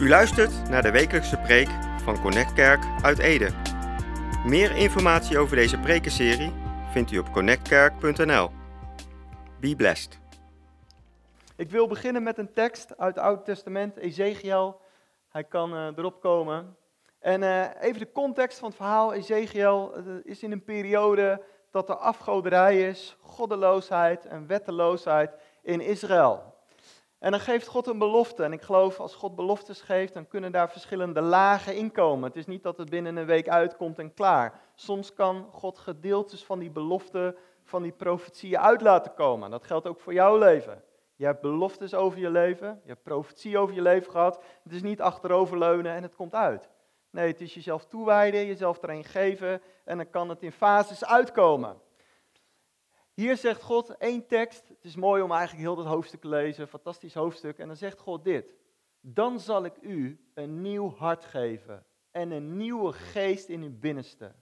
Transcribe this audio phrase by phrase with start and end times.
[0.00, 1.68] U luistert naar de wekelijkse preek
[2.02, 3.50] van Connect Kerk uit Ede.
[4.46, 6.52] Meer informatie over deze prekenserie
[6.92, 8.50] vindt u op connectkerk.nl.
[9.60, 10.18] Be blessed.
[11.56, 14.80] Ik wil beginnen met een tekst uit het Oude Testament, Ezekiel.
[15.28, 16.76] Hij kan eh, erop komen.
[17.18, 19.12] En eh, even de context van het verhaal.
[19.12, 25.30] Ezekiel eh, is in een periode dat er afgoderij is, goddeloosheid en wetteloosheid
[25.62, 26.55] in Israël.
[27.18, 28.42] En dan geeft God een belofte.
[28.42, 32.28] En ik geloof, als God beloftes geeft, dan kunnen daar verschillende lagen in komen.
[32.28, 34.60] Het is niet dat het binnen een week uitkomt en klaar.
[34.74, 39.50] Soms kan God gedeeltes van die belofte, van die profetieën uit laten komen.
[39.50, 40.82] Dat geldt ook voor jouw leven.
[41.16, 44.42] Je hebt beloftes over je leven, je hebt profetie over je leven gehad.
[44.62, 46.68] Het is niet achteroverleunen en het komt uit.
[47.10, 51.76] Nee, het is jezelf toewijden, jezelf erin geven en dan kan het in fases uitkomen.
[53.16, 54.68] Hier zegt God één tekst.
[54.68, 56.68] Het is mooi om eigenlijk heel dat hoofdstuk te lezen.
[56.68, 57.58] Fantastisch hoofdstuk.
[57.58, 58.54] En dan zegt God dit.
[59.00, 64.34] Dan zal ik u een nieuw hart geven en een nieuwe geest in uw binnenste.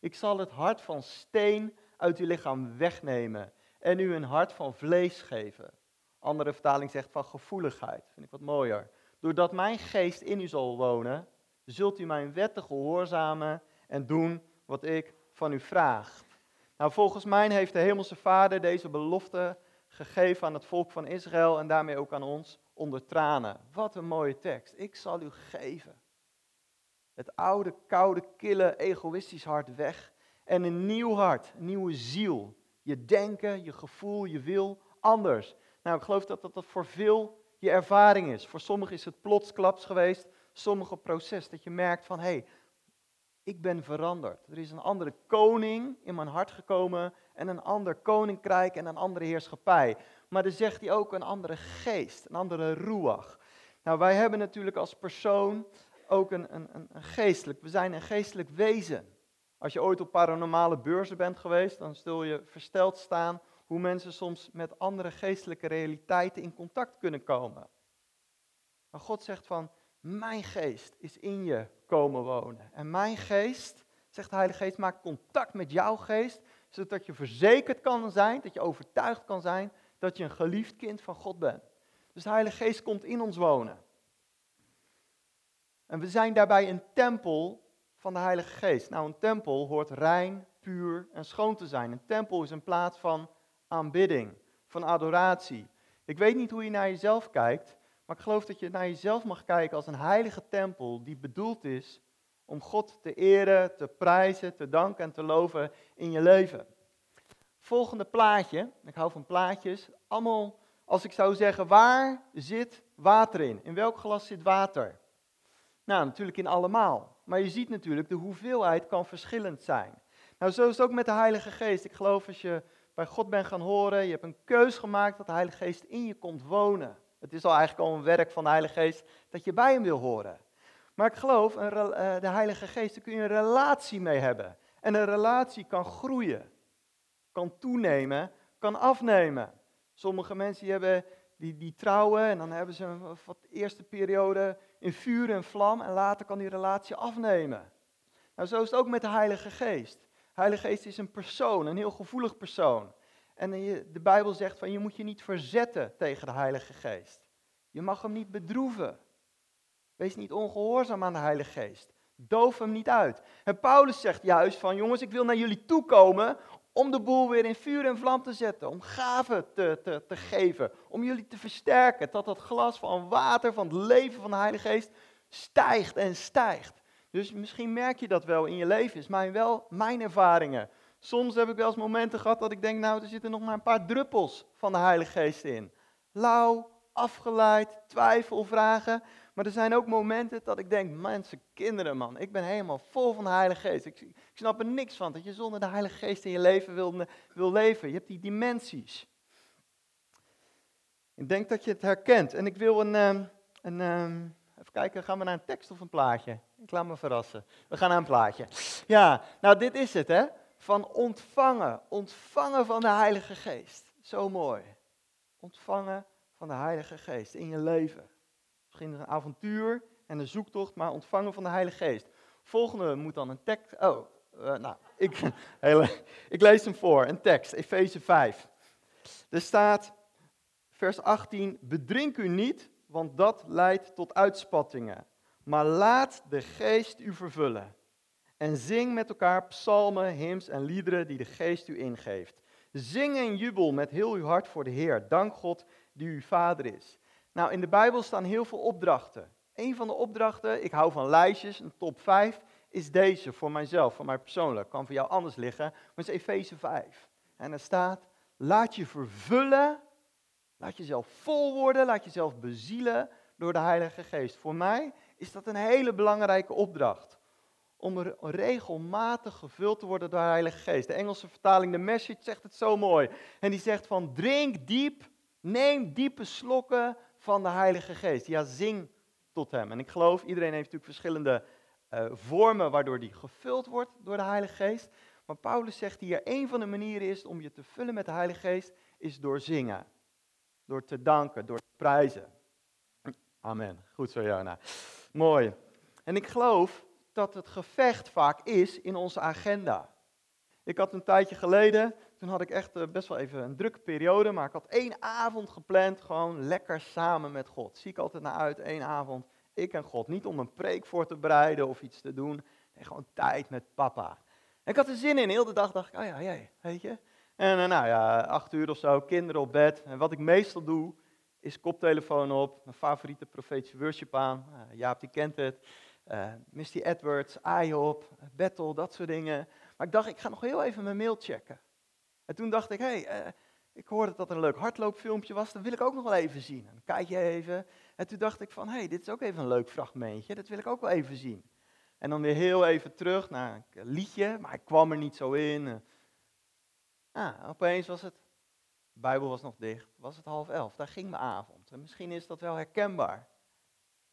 [0.00, 4.74] Ik zal het hart van steen uit uw lichaam wegnemen en u een hart van
[4.74, 5.70] vlees geven.
[6.18, 8.04] Andere vertaling zegt van gevoeligheid.
[8.14, 8.90] Vind ik wat mooier.
[9.20, 11.28] Doordat mijn geest in u zal wonen,
[11.64, 16.30] zult u mijn wetten gehoorzamen en doen wat ik van u vraag.
[16.82, 21.58] Nou, volgens mij heeft de Hemelse Vader deze belofte gegeven aan het volk van Israël
[21.58, 23.60] en daarmee ook aan ons onder tranen.
[23.72, 24.74] Wat een mooie tekst.
[24.76, 26.00] Ik zal u geven.
[27.14, 30.12] Het oude, koude, kille, egoïstisch hart weg
[30.44, 32.56] en een nieuw hart, een nieuwe ziel.
[32.82, 35.54] Je denken, je gevoel, je wil anders.
[35.82, 38.46] Nou, ik geloof dat dat, voor veel je ervaring is.
[38.46, 42.46] Voor sommigen is het plotsklaps geweest, sommige proces dat je merkt van hé, hey,
[43.42, 44.46] ik ben veranderd.
[44.48, 48.96] Er is een andere koning in mijn hart gekomen en een ander koninkrijk en een
[48.96, 49.96] andere heerschappij.
[50.28, 53.38] Maar dan zegt hij ook een andere geest, een andere ruach.
[53.82, 55.66] Nou, wij hebben natuurlijk als persoon
[56.08, 59.06] ook een, een, een geestelijk, we zijn een geestelijk wezen.
[59.58, 64.12] Als je ooit op paranormale beurzen bent geweest, dan zul je versteld staan hoe mensen
[64.12, 67.68] soms met andere geestelijke realiteiten in contact kunnen komen.
[68.90, 69.70] Maar God zegt van,
[70.00, 72.70] mijn geest is in je komen wonen.
[72.72, 77.80] En mijn geest, zegt de Heilige Geest, maakt contact met jouw geest, zodat je verzekerd
[77.80, 81.62] kan zijn, dat je overtuigd kan zijn dat je een geliefd kind van God bent.
[82.12, 83.78] Dus de Heilige Geest komt in ons wonen.
[85.86, 88.90] En we zijn daarbij een tempel van de Heilige Geest.
[88.90, 91.92] Nou, een tempel hoort rein, puur en schoon te zijn.
[91.92, 93.30] Een tempel is een plaats van
[93.68, 94.34] aanbidding,
[94.66, 95.66] van adoratie.
[96.04, 99.24] Ik weet niet hoe je naar jezelf kijkt, maar ik geloof dat je naar jezelf
[99.24, 102.00] mag kijken als een heilige tempel die bedoeld is
[102.44, 106.66] om God te eren, te prijzen, te danken en te loven in je leven.
[107.60, 113.60] Volgende plaatje, ik hou van plaatjes, allemaal als ik zou zeggen, waar zit water in?
[113.62, 115.00] In welk glas zit water?
[115.84, 117.16] Nou, natuurlijk in allemaal.
[117.24, 119.94] Maar je ziet natuurlijk, de hoeveelheid kan verschillend zijn.
[120.38, 121.84] Nou, zo is het ook met de Heilige Geest.
[121.84, 122.62] Ik geloof als je
[122.94, 126.06] bij God bent gaan horen, je hebt een keus gemaakt dat de Heilige Geest in
[126.06, 126.98] je komt wonen.
[127.22, 129.82] Het is al eigenlijk al een werk van de Heilige Geest dat je bij hem
[129.82, 130.40] wil horen.
[130.94, 134.56] Maar ik geloof, een, uh, de Heilige Geest, daar kun je een relatie mee hebben.
[134.80, 136.52] En een relatie kan groeien,
[137.32, 139.52] kan toenemen, kan afnemen.
[139.94, 141.04] Sommige mensen die hebben,
[141.36, 145.80] die, die trouwen en dan hebben ze een wat eerste periode in vuur en vlam
[145.80, 147.72] en later kan die relatie afnemen.
[148.36, 149.98] Nou, zo is het ook met de Heilige Geest.
[150.14, 152.92] De Heilige Geest is een persoon, een heel gevoelig persoon.
[153.34, 153.50] En
[153.92, 157.20] de Bijbel zegt van je moet je niet verzetten tegen de Heilige Geest.
[157.70, 158.98] Je mag hem niet bedroeven.
[159.96, 161.92] Wees niet ongehoorzaam aan de Heilige Geest.
[162.14, 163.22] Doof hem niet uit.
[163.44, 166.36] En Paulus zegt juist van jongens, ik wil naar jullie toe komen
[166.72, 168.68] om de boel weer in vuur en vlam te zetten.
[168.68, 170.72] Om gaven te, te, te geven.
[170.88, 172.08] Om jullie te versterken.
[172.10, 174.90] Dat dat glas van water, van het leven van de Heilige Geest
[175.28, 176.82] stijgt en stijgt.
[177.10, 178.98] Dus misschien merk je dat wel in je leven.
[178.98, 180.70] Is mijn, wel mijn ervaringen.
[181.04, 183.54] Soms heb ik wel eens momenten gehad dat ik denk, nou, er zitten nog maar
[183.54, 185.72] een paar druppels van de Heilige Geest in.
[186.12, 189.02] Lauw, afgeleid, twijfel, vragen.
[189.34, 193.12] Maar er zijn ook momenten dat ik denk, mensen, kinderen man, ik ben helemaal vol
[193.14, 193.86] van de Heilige Geest.
[193.86, 196.74] Ik, ik snap er niks van dat je zonder de Heilige Geest in je leven
[196.74, 197.88] wil, wil leven.
[197.88, 199.06] Je hebt die dimensies.
[201.14, 202.34] Ik denk dat je het herkent.
[202.34, 203.24] En ik wil een, ehm,
[203.62, 204.22] een, ehm,
[204.58, 206.38] even kijken, gaan we naar een tekst of een plaatje?
[206.62, 207.44] Ik laat me verrassen.
[207.68, 208.46] We gaan naar een plaatje.
[208.86, 210.24] Ja, nou dit is het hè
[210.62, 211.80] van ontvangen.
[211.88, 213.92] Ontvangen van de Heilige Geest.
[214.00, 214.62] Zo mooi.
[215.38, 216.06] Ontvangen
[216.36, 218.08] van de Heilige Geest in je leven.
[218.66, 222.06] Misschien een avontuur en een zoektocht, maar ontvangen van de Heilige Geest.
[222.42, 223.80] Volgende moet dan een tekst.
[223.80, 225.20] Oh, uh, nou, ik,
[226.36, 227.06] ik lees hem voor.
[227.06, 228.48] Een tekst, Efeze 5.
[229.30, 229.92] Er staat,
[230.70, 235.06] vers 18: Bedrink u niet, want dat leidt tot uitspattingen.
[235.44, 237.74] Maar laat de geest u vervullen.
[238.42, 242.42] En zing met elkaar psalmen, hymns en liederen die de geest u ingeeft.
[242.72, 245.08] Zing en jubel met heel uw hart voor de Heer.
[245.08, 246.98] Dank God die uw vader is.
[247.32, 249.32] Nou, in de Bijbel staan heel veel opdrachten.
[249.54, 253.94] Een van de opdrachten, ik hou van lijstjes, een top 5, is deze voor mijzelf,
[253.94, 254.68] voor mij persoonlijk.
[254.68, 257.08] Kan voor jou anders liggen, maar het is Efeze 5.
[257.36, 258.00] En er staat,
[258.36, 259.80] laat je vervullen,
[260.56, 264.36] laat jezelf vol worden, laat jezelf bezielen door de Heilige Geest.
[264.36, 267.20] Voor mij is dat een hele belangrijke opdracht.
[267.82, 270.86] Om regelmatig gevuld te worden door de Heilige Geest.
[270.86, 273.08] De Engelse vertaling, de Message, zegt het zo mooi.
[273.40, 275.02] En die zegt van, drink diep,
[275.40, 278.26] neem diepe slokken van de Heilige Geest.
[278.26, 278.88] Ja, zing
[279.32, 279.72] tot Hem.
[279.72, 281.44] En ik geloof, iedereen heeft natuurlijk verschillende
[281.90, 284.88] uh, vormen waardoor die gevuld wordt door de Heilige Geest.
[285.24, 288.12] Maar Paulus zegt hier, een van de manieren is om je te vullen met de
[288.12, 289.86] Heilige Geest, is door zingen.
[290.64, 292.32] Door te danken, door te prijzen.
[293.40, 293.84] Amen.
[293.94, 294.58] Goed zo, Jona.
[295.12, 295.54] Mooi.
[296.04, 299.90] En ik geloof dat het gevecht vaak is in onze agenda.
[300.64, 303.78] Ik had een tijdje geleden, toen had ik echt eh, best wel even een drukke
[303.78, 307.78] periode, maar ik had één avond gepland, gewoon lekker samen met God.
[307.78, 310.08] Zie ik altijd naar uit, één avond, ik en God.
[310.08, 312.44] Niet om een preek voor te bereiden of iets te doen,
[312.74, 314.18] nee, gewoon tijd met papa.
[314.64, 316.98] ik had er zin in, heel de dag dacht ik, oh ja, jij, weet je.
[317.36, 319.82] En uh, nou ja, acht uur of zo, kinderen op bed.
[319.82, 320.94] En wat ik meestal doe,
[321.40, 324.46] is koptelefoon op, mijn favoriete profetische worship aan.
[324.52, 325.66] Uh, Jaap die kent het.
[326.06, 329.48] Uh, Misty Edwards, IOP, Battle, dat soort dingen.
[329.76, 331.60] Maar ik dacht, ik ga nog heel even mijn mail checken.
[332.24, 333.32] En toen dacht ik, hé, hey, uh,
[333.72, 336.40] ik hoorde dat er een leuk hardloopfilmpje was, dat wil ik ook nog wel even
[336.40, 336.68] zien.
[336.68, 337.66] En kijk je even.
[337.96, 340.48] En toen dacht ik van, hé, hey, dit is ook even een leuk fragmentje, dat
[340.48, 341.50] wil ik ook wel even zien.
[341.98, 345.32] En dan weer heel even terug naar een liedje, maar ik kwam er niet zo
[345.32, 345.82] in.
[347.12, 348.14] Ah, opeens was het,
[348.92, 351.70] de Bijbel was nog dicht, was het half elf, daar ging mijn avond.
[351.70, 353.28] En misschien is dat wel herkenbaar.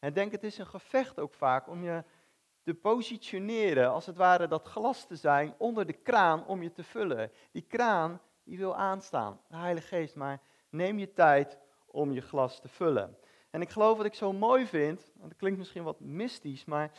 [0.00, 2.04] En denk, het is een gevecht ook vaak om je
[2.62, 6.82] te positioneren, als het ware dat glas te zijn onder de kraan om je te
[6.82, 7.30] vullen.
[7.52, 12.60] Die kraan, die wil aanstaan, de Heilige Geest, maar neem je tijd om je glas
[12.60, 13.18] te vullen.
[13.50, 16.90] En ik geloof wat ik zo mooi vind, dat klinkt misschien wat mystisch, maar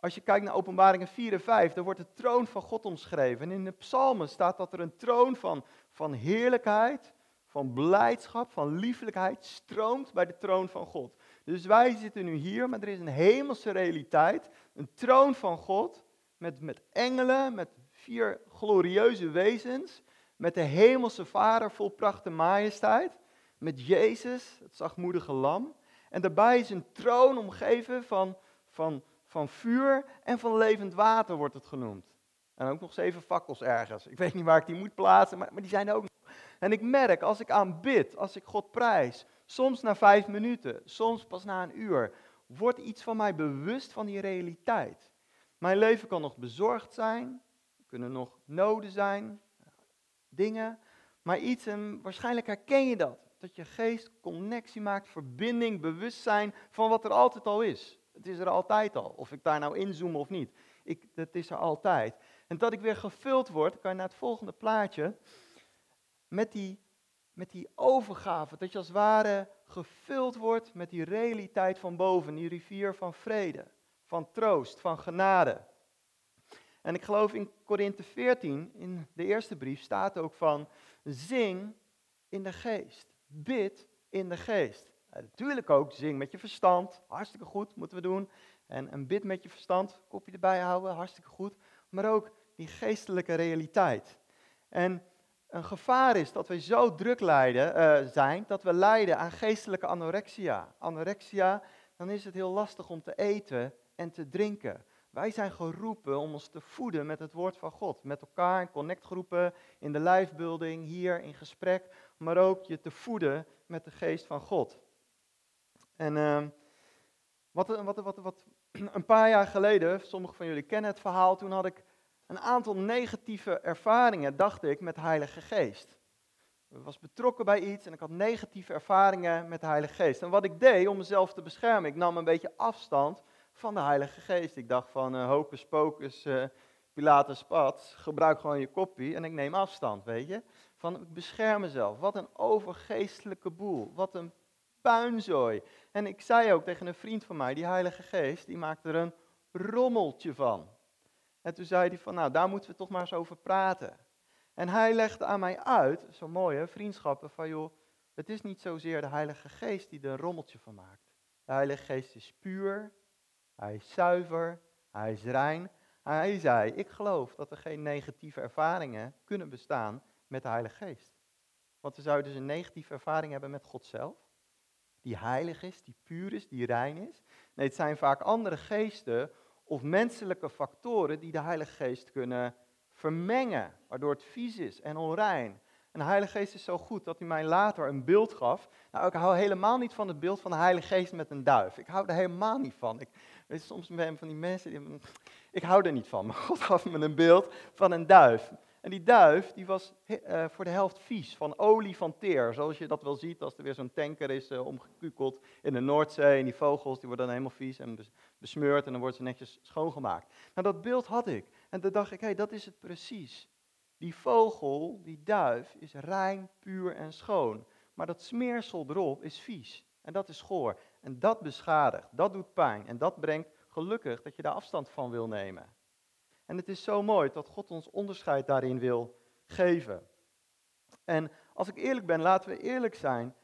[0.00, 3.50] als je kijkt naar openbaringen 4 en 5, dan wordt de troon van God omschreven.
[3.50, 7.14] En in de psalmen staat dat er een troon van, van heerlijkheid,
[7.46, 11.16] van blijdschap, van liefelijkheid stroomt bij de troon van God.
[11.46, 16.04] Dus wij zitten nu hier, maar er is een hemelse realiteit, een troon van God,
[16.36, 20.02] met, met engelen, met vier glorieuze wezens,
[20.36, 23.18] met de hemelse Vader vol pracht en majesteit,
[23.58, 25.74] met Jezus, het zachtmoedige lam.
[26.10, 28.36] En daarbij is een troon omgeven van,
[28.68, 32.14] van, van vuur en van levend water, wordt het genoemd.
[32.54, 34.06] En ook nog zeven fakkels ergens.
[34.06, 36.32] Ik weet niet waar ik die moet plaatsen, maar, maar die zijn ook nog.
[36.58, 41.24] En ik merk, als ik aanbid, als ik God prijs, soms na vijf minuten, soms
[41.24, 42.14] pas na een uur,
[42.46, 45.10] wordt iets van mij bewust van die realiteit.
[45.58, 47.42] Mijn leven kan nog bezorgd zijn,
[47.86, 49.40] kunnen nog noden zijn,
[50.28, 50.78] dingen,
[51.22, 56.88] maar iets, en waarschijnlijk herken je dat, dat je geest connectie maakt, verbinding, bewustzijn van
[56.88, 58.00] wat er altijd al is.
[58.12, 60.52] Het is er altijd al, of ik daar nou inzoom of niet.
[60.84, 62.16] Ik, het is er altijd.
[62.46, 65.16] En dat ik weer gevuld word, kan je naar het volgende plaatje,
[66.28, 66.85] met die
[67.36, 72.48] met die overgave, dat je als ware gevuld wordt met die realiteit van boven, die
[72.48, 73.64] rivier van vrede,
[74.04, 75.64] van troost, van genade.
[76.82, 80.68] En ik geloof in Korinthe 14, in de eerste brief, staat ook van
[81.02, 81.74] zing
[82.28, 84.90] in de geest, bid in de geest.
[85.10, 88.28] natuurlijk ook zing met je verstand, hartstikke goed, moeten we doen.
[88.66, 91.54] En een bid met je verstand, kopje erbij houden, hartstikke goed.
[91.88, 94.18] Maar ook die geestelijke realiteit.
[94.68, 95.02] En
[95.48, 99.86] een gevaar is dat wij zo druk lijden, uh, zijn dat we lijden aan geestelijke
[99.86, 100.74] anorexia.
[100.78, 101.62] Anorexia,
[101.96, 104.84] dan is het heel lastig om te eten en te drinken.
[105.10, 108.04] Wij zijn geroepen om ons te voeden met het woord van God.
[108.04, 112.12] Met elkaar in connectgroepen, in de lijfbuilding, hier in gesprek.
[112.16, 114.78] Maar ook je te voeden met de geest van God.
[115.96, 116.44] En uh,
[117.50, 118.44] wat, wat, wat, wat,
[118.92, 121.84] een paar jaar geleden, sommigen van jullie kennen het verhaal, toen had ik
[122.26, 125.98] een aantal negatieve ervaringen, dacht ik, met de Heilige Geest.
[126.70, 130.22] Ik was betrokken bij iets en ik had negatieve ervaringen met de Heilige Geest.
[130.22, 133.80] En wat ik deed om mezelf te beschermen, ik nam een beetje afstand van de
[133.80, 134.56] Heilige Geest.
[134.56, 136.44] Ik dacht van uh, hocus pocus, uh,
[136.92, 140.42] Pilatus pad, gebruik gewoon je kopie en ik neem afstand, weet je.
[140.76, 141.98] Van ik bescherm mezelf.
[141.98, 144.32] Wat een overgeestelijke boel, wat een
[144.80, 145.62] puinzooi.
[145.90, 148.94] En ik zei ook tegen een vriend van mij, die Heilige Geest, die maakt er
[148.94, 149.14] een
[149.52, 150.68] rommeltje van.
[151.46, 153.96] En toen zei hij van, nou, daar moeten we toch maar eens over praten.
[154.54, 157.72] En hij legde aan mij uit, zo mooi hè, vriendschappen, van joh,
[158.14, 161.08] het is niet zozeer de Heilige Geest die er een rommeltje van maakt.
[161.44, 162.92] De Heilige Geest is puur,
[163.54, 164.60] hij is zuiver,
[164.90, 165.70] hij is rein.
[166.02, 171.12] Hij zei, ik geloof dat er geen negatieve ervaringen kunnen bestaan met de Heilige Geest.
[171.80, 174.16] Want we zouden dus een negatieve ervaring hebben met God zelf,
[175.02, 177.22] die heilig is, die puur is, die rein is.
[177.54, 179.30] Nee, het zijn vaak andere geesten
[179.66, 182.54] of menselijke factoren die de Heilige Geest kunnen
[182.92, 185.60] vermengen, waardoor het vies is en onrein.
[185.92, 188.68] En de Heilige Geest is zo goed dat hij mij later een beeld gaf.
[188.92, 191.78] Nou, ik hou helemaal niet van het beeld van de Heilige Geest met een duif.
[191.78, 193.00] Ik hou er helemaal niet van.
[193.00, 193.08] Ik,
[193.46, 194.98] weet soms ben van die mensen, die,
[195.50, 196.26] ik hou er niet van.
[196.26, 198.52] Maar God gaf me een beeld van een duif.
[198.86, 202.54] En die duif die was uh, voor de helft vies, van olie van teer.
[202.54, 205.80] Zoals je dat wel ziet als er weer zo'n tanker is uh, omgekukeld in de
[205.80, 206.38] Noordzee.
[206.38, 207.98] En die vogels die worden dan helemaal vies en
[208.38, 210.32] besmeurd en dan worden ze netjes schoongemaakt.
[210.54, 211.46] Nou, dat beeld had ik.
[211.70, 213.48] En toen dacht ik, hé, hey, dat is het precies.
[213.96, 217.66] Die vogel, die duif, is rein, puur en schoon.
[217.94, 219.84] Maar dat smeersel erop is vies.
[220.02, 220.78] En dat is goor.
[221.00, 222.08] En dat beschadigt.
[222.10, 222.86] Dat doet pijn.
[222.86, 225.75] En dat brengt gelukkig dat je daar afstand van wil nemen.
[226.46, 230.06] En het is zo mooi dat God ons onderscheid daarin wil geven.
[231.04, 233.34] En als ik eerlijk ben, laten we eerlijk zijn.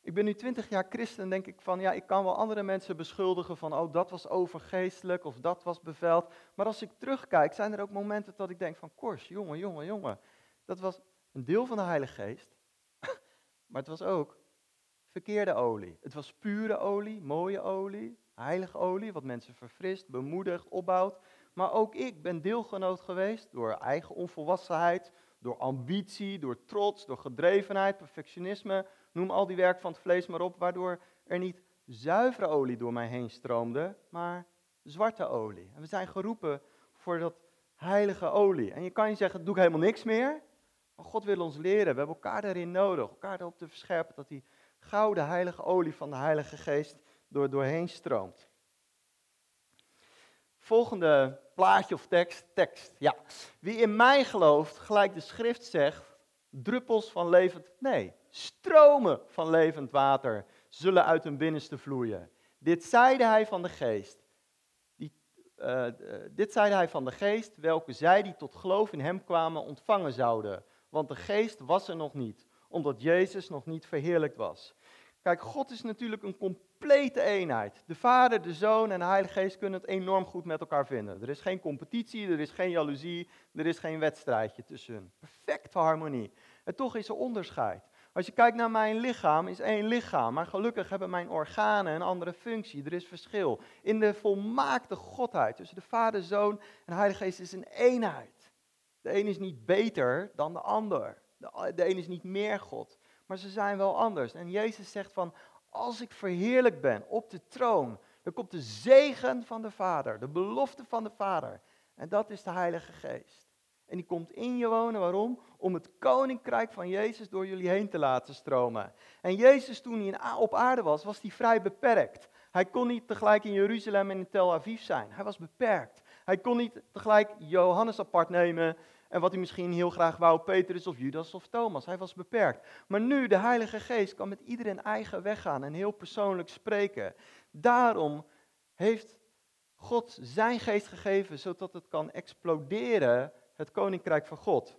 [0.00, 2.62] Ik ben nu twintig jaar christen en denk ik van, ja, ik kan wel andere
[2.62, 6.32] mensen beschuldigen van, oh, dat was overgeestelijk of dat was beveld.
[6.54, 9.86] Maar als ik terugkijk, zijn er ook momenten dat ik denk van, Kors, jongen, jongen,
[9.86, 10.20] jongen.
[10.64, 11.00] Dat was
[11.32, 12.56] een deel van de Heilige Geest,
[13.66, 14.38] maar het was ook
[15.10, 15.98] verkeerde olie.
[16.00, 21.18] Het was pure olie, mooie olie, heilige olie, wat mensen verfrist, bemoedigt, opbouwt.
[21.58, 27.96] Maar ook ik ben deelgenoot geweest door eigen onvolwassenheid, door ambitie, door trots, door gedrevenheid,
[27.96, 28.86] perfectionisme.
[29.12, 32.92] Noem al die werk van het vlees maar op, waardoor er niet zuivere olie door
[32.92, 34.46] mij heen stroomde, maar
[34.82, 35.70] zwarte olie.
[35.74, 36.62] En we zijn geroepen
[36.92, 37.34] voor dat
[37.74, 38.72] heilige olie.
[38.72, 40.42] En je kan je zeggen, doe ik helemaal niks meer.
[40.94, 44.28] Maar God wil ons leren, we hebben elkaar daarin nodig, elkaar erop te verscherpen dat
[44.28, 44.44] die
[44.78, 46.96] gouden heilige olie van de Heilige Geest
[47.28, 48.48] door doorheen stroomt.
[50.56, 52.94] Volgende plaatje of tekst, tekst.
[52.98, 53.14] Ja.
[53.60, 56.16] Wie in mij gelooft, gelijk de schrift zegt,
[56.50, 62.30] druppels van levend, nee, stromen van levend water zullen uit hun binnenste vloeien.
[62.58, 64.18] Dit zeide hij van de geest.
[64.96, 65.12] Die,
[65.56, 65.86] uh,
[66.30, 70.12] dit zeide hij van de geest, welke zij die tot geloof in hem kwamen ontvangen
[70.12, 70.64] zouden.
[70.88, 74.74] Want de geest was er nog niet, omdat Jezus nog niet verheerlijkt was.
[75.22, 77.82] Kijk, God is natuurlijk een complete eenheid.
[77.86, 81.22] De Vader, de Zoon en de Heilige Geest kunnen het enorm goed met elkaar vinden.
[81.22, 85.12] Er is geen competitie, er is geen jaloezie, er is geen wedstrijdje tussen.
[85.18, 86.32] Perfecte harmonie.
[86.64, 87.88] En toch is er onderscheid.
[88.12, 92.02] Als je kijkt naar mijn lichaam, is één lichaam, maar gelukkig hebben mijn organen een
[92.02, 92.84] andere functie.
[92.84, 93.60] Er is verschil.
[93.82, 98.52] In de volmaakte godheid tussen de Vader, Zoon en Heilige Geest is een eenheid.
[99.00, 101.22] De een is niet beter dan de ander.
[101.36, 102.97] De, de een is niet meer God
[103.28, 104.34] maar ze zijn wel anders.
[104.34, 105.34] En Jezus zegt van,
[105.68, 110.28] als ik verheerlijk ben op de troon, dan komt de zegen van de Vader, de
[110.28, 111.60] belofte van de Vader.
[111.94, 113.48] En dat is de Heilige Geest.
[113.86, 115.40] En die komt in je wonen, waarom?
[115.56, 118.92] Om het koninkrijk van Jezus door jullie heen te laten stromen.
[119.20, 122.28] En Jezus toen hij op aarde was, was hij vrij beperkt.
[122.50, 125.10] Hij kon niet tegelijk in Jeruzalem en in Tel Aviv zijn.
[125.10, 126.02] Hij was beperkt.
[126.24, 128.76] Hij kon niet tegelijk Johannes apart nemen
[129.08, 131.86] en wat hij misschien heel graag wou, Petrus of Judas of Thomas.
[131.86, 132.66] Hij was beperkt.
[132.86, 137.14] Maar nu, de Heilige Geest kan met iedereen eigen weg gaan en heel persoonlijk spreken.
[137.50, 138.26] Daarom
[138.74, 139.18] heeft
[139.74, 144.78] God zijn geest gegeven, zodat het kan exploderen, het koninkrijk van God.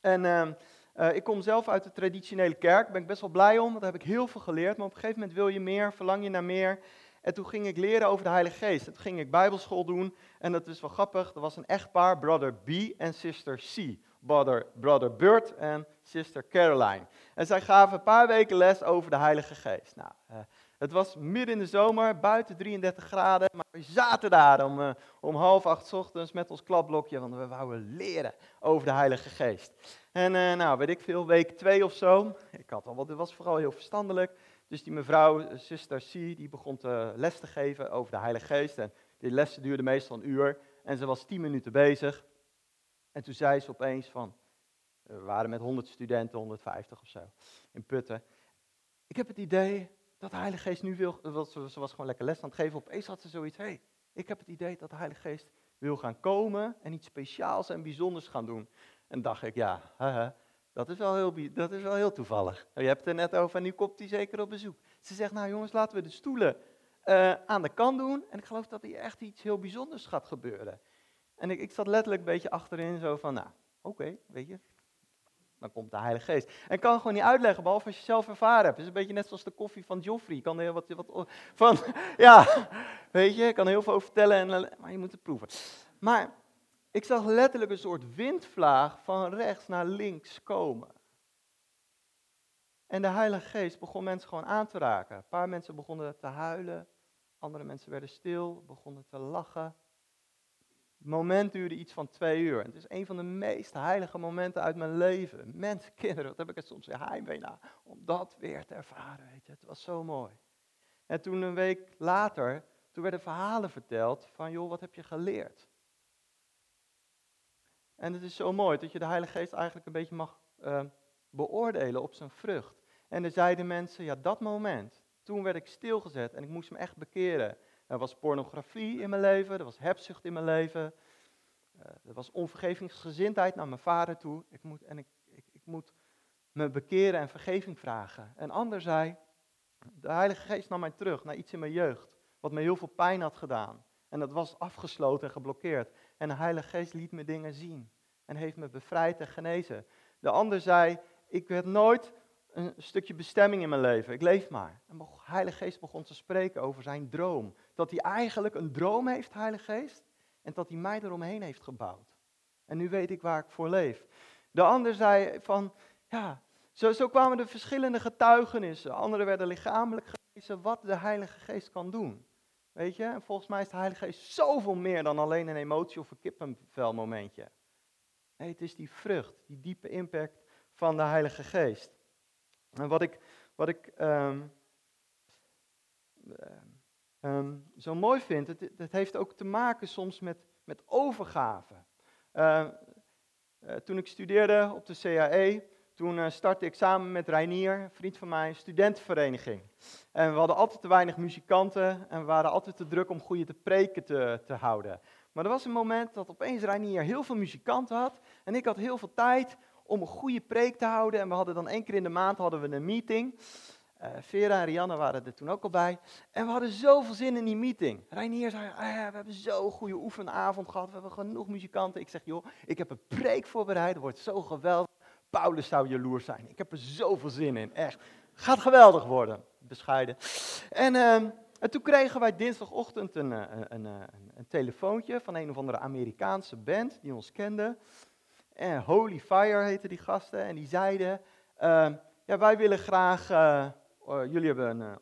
[0.00, 0.48] En uh,
[0.96, 3.68] uh, ik kom zelf uit de traditionele kerk, daar ben ik best wel blij om,
[3.68, 4.76] want daar heb ik heel veel geleerd.
[4.76, 6.78] Maar op een gegeven moment wil je meer, verlang je naar meer.
[7.26, 8.86] En toen ging ik leren over de Heilige Geest.
[8.86, 10.16] En toen ging ik bijbelschool doen.
[10.38, 11.34] En dat is wel grappig.
[11.34, 12.68] Er was een echtpaar, brother B
[12.98, 13.98] en sister C.
[14.18, 17.06] Brother, brother Bert en sister Caroline.
[17.34, 19.96] En zij gaven een paar weken les over de Heilige Geest.
[19.96, 20.36] Nou, uh,
[20.78, 23.48] het was midden in de zomer, buiten 33 graden.
[23.52, 24.90] Maar we zaten daar om, uh,
[25.20, 27.20] om half acht ochtends met ons klapblokje.
[27.20, 29.72] Want we wouden leren over de Heilige Geest.
[30.12, 32.36] En uh, nou, weet ik veel, week twee of zo.
[32.50, 34.32] Ik had al wat, het was vooral heel verstandelijk.
[34.66, 36.78] Dus die mevrouw, zuster C, die begon
[37.14, 38.78] les te geven over de Heilige Geest.
[38.78, 40.58] En die lessen duurde meestal een uur.
[40.84, 42.24] En ze was tien minuten bezig.
[43.12, 44.36] En toen zei ze opeens van,
[45.02, 47.30] we waren met 100 studenten, 150 of zo,
[47.72, 48.22] in Putten.
[49.06, 51.18] Ik heb het idee dat de Heilige Geest nu wil,
[51.68, 52.76] ze was gewoon lekker les aan het geven.
[52.76, 53.80] Opeens had ze zoiets, hé, hey,
[54.12, 57.82] ik heb het idee dat de Heilige Geest wil gaan komen en iets speciaals en
[57.82, 58.68] bijzonders gaan doen.
[59.08, 60.36] En dacht ik, ja, haha,
[60.76, 62.66] dat is wel heel, dat is wel heel toevallig.
[62.74, 64.76] Je hebt het er net over en nu komt hij zeker op bezoek.
[65.00, 66.56] Ze zegt, nou jongens, laten we de stoelen
[67.04, 68.24] uh, aan de kant doen.
[68.30, 70.80] En ik geloof dat hier echt iets heel bijzonders gaat gebeuren.
[71.36, 73.46] En ik, ik zat letterlijk een beetje achterin, zo van, nou,
[73.80, 74.58] oké, weet je.
[75.58, 76.48] dan komt de Heilige Geest.
[76.68, 78.76] En ik kan gewoon niet uitleggen, behalve als je zelf ervaren hebt.
[78.76, 80.36] Het is een beetje net zoals de koffie van Joffrey.
[80.36, 81.78] Ik kan er heel wat, wat van,
[82.16, 82.68] ja,
[83.10, 85.48] weet je, kan heel veel over vertellen, en, maar je moet het proeven.
[85.98, 86.34] Maar
[86.96, 90.88] ik zag letterlijk een soort windvlaag van rechts naar links komen.
[92.86, 95.16] En de Heilige Geest begon mensen gewoon aan te raken.
[95.16, 96.88] Een paar mensen begonnen te huilen,
[97.38, 99.76] andere mensen werden stil, begonnen te lachen.
[100.98, 102.64] Het moment duurde iets van twee uur.
[102.64, 105.50] het is een van de meest heilige momenten uit mijn leven.
[105.54, 107.58] Mensen, kinderen, wat heb ik het soms weer heimwee naar.
[107.84, 109.52] Om dat weer te ervaren, weet je.
[109.52, 110.32] Het was zo mooi.
[111.06, 115.68] En toen een week later, toen werden verhalen verteld van, joh, wat heb je geleerd?
[117.96, 120.80] En het is zo mooi dat je de Heilige Geest eigenlijk een beetje mag uh,
[121.30, 122.82] beoordelen op zijn vrucht.
[123.08, 126.78] En er zeiden mensen, ja, dat moment, toen werd ik stilgezet en ik moest me
[126.78, 127.56] echt bekeren.
[127.86, 130.94] Er was pornografie in mijn leven, er was hebzucht in mijn leven,
[131.76, 134.44] uh, er was onvergevingsgezindheid naar mijn vader toe.
[134.48, 135.92] Ik moet, en ik, ik, ik moet
[136.52, 138.32] me bekeren en vergeving vragen.
[138.36, 139.16] En ander zei,
[139.94, 142.88] de Heilige Geest nam mij terug naar iets in mijn jeugd, wat me heel veel
[142.88, 143.84] pijn had gedaan.
[144.08, 145.90] En dat was afgesloten en geblokkeerd.
[146.16, 147.90] En de Heilige Geest liet me dingen zien
[148.24, 149.86] en heeft me bevrijd en genezen.
[150.18, 152.12] De ander zei, ik werd nooit
[152.52, 154.12] een stukje bestemming in mijn leven.
[154.12, 154.80] Ik leef maar.
[154.88, 157.54] En de Heilige Geest begon te spreken over zijn droom.
[157.74, 160.04] Dat hij eigenlijk een droom heeft, Heilige Geest.
[160.42, 162.14] En dat hij mij eromheen heeft gebouwd.
[162.64, 164.04] En nu weet ik waar ik voor leef.
[164.50, 165.72] De ander zei van,
[166.08, 166.42] ja,
[166.72, 168.94] zo, zo kwamen de verschillende getuigenissen.
[168.94, 172.25] Anderen werden lichamelijk genezen wat de Heilige Geest kan doen.
[172.76, 176.00] Weet je, en volgens mij is de Heilige Geest zoveel meer dan alleen een emotie
[176.00, 177.50] of een kippenvelmomentje.
[178.36, 180.42] Nee, het is die vrucht, die diepe impact
[180.72, 181.92] van de Heilige Geest.
[182.70, 183.20] En wat ik,
[183.54, 184.52] wat ik um,
[187.20, 191.74] um, zo mooi vind, het, het, heeft ook te maken soms met, met overgave.
[192.32, 192.68] Uh,
[193.60, 198.18] uh, toen ik studeerde op de CAE, toen uh, startte ik samen met Reinier, vriend
[198.18, 199.62] van mij, studentenvereniging.
[200.12, 203.44] En we hadden altijd te weinig muzikanten en we waren altijd te druk om goede
[203.44, 205.00] te preken te, te houden.
[205.32, 208.76] Maar er was een moment dat opeens Reinier heel veel muzikanten had en ik had
[208.76, 211.20] heel veel tijd om een goede preek te houden.
[211.20, 213.38] En we hadden dan één keer in de maand hadden we een meeting.
[214.02, 215.98] Uh, Vera en Rianne waren er toen ook al bij.
[216.30, 218.04] En we hadden zoveel zin in die meeting.
[218.10, 220.86] Reinier zei, ah, we hebben zo'n goede oefenavond gehad.
[220.86, 222.00] We hebben genoeg muzikanten.
[222.00, 223.92] Ik zeg, joh, ik heb een preek voorbereid.
[223.92, 224.94] Het wordt zo geweldig.
[225.30, 226.48] Paulus zou jaloers zijn.
[226.48, 227.98] Ik heb er zoveel zin in, echt.
[228.32, 229.44] Gaat geweldig worden.
[229.58, 230.16] Bescheiden.
[230.70, 231.14] En, uh,
[231.60, 235.56] en toen kregen wij dinsdagochtend een, eh, een, een, een, een telefoontje van een of
[235.56, 237.76] andere Amerikaanse band die ons kende.
[238.52, 240.40] En Holy Fire heette die gasten.
[240.40, 241.20] En die zeiden,
[241.62, 241.88] uh,
[242.24, 243.66] ja, wij willen graag, uh,
[244.06, 244.98] jullie hebben een,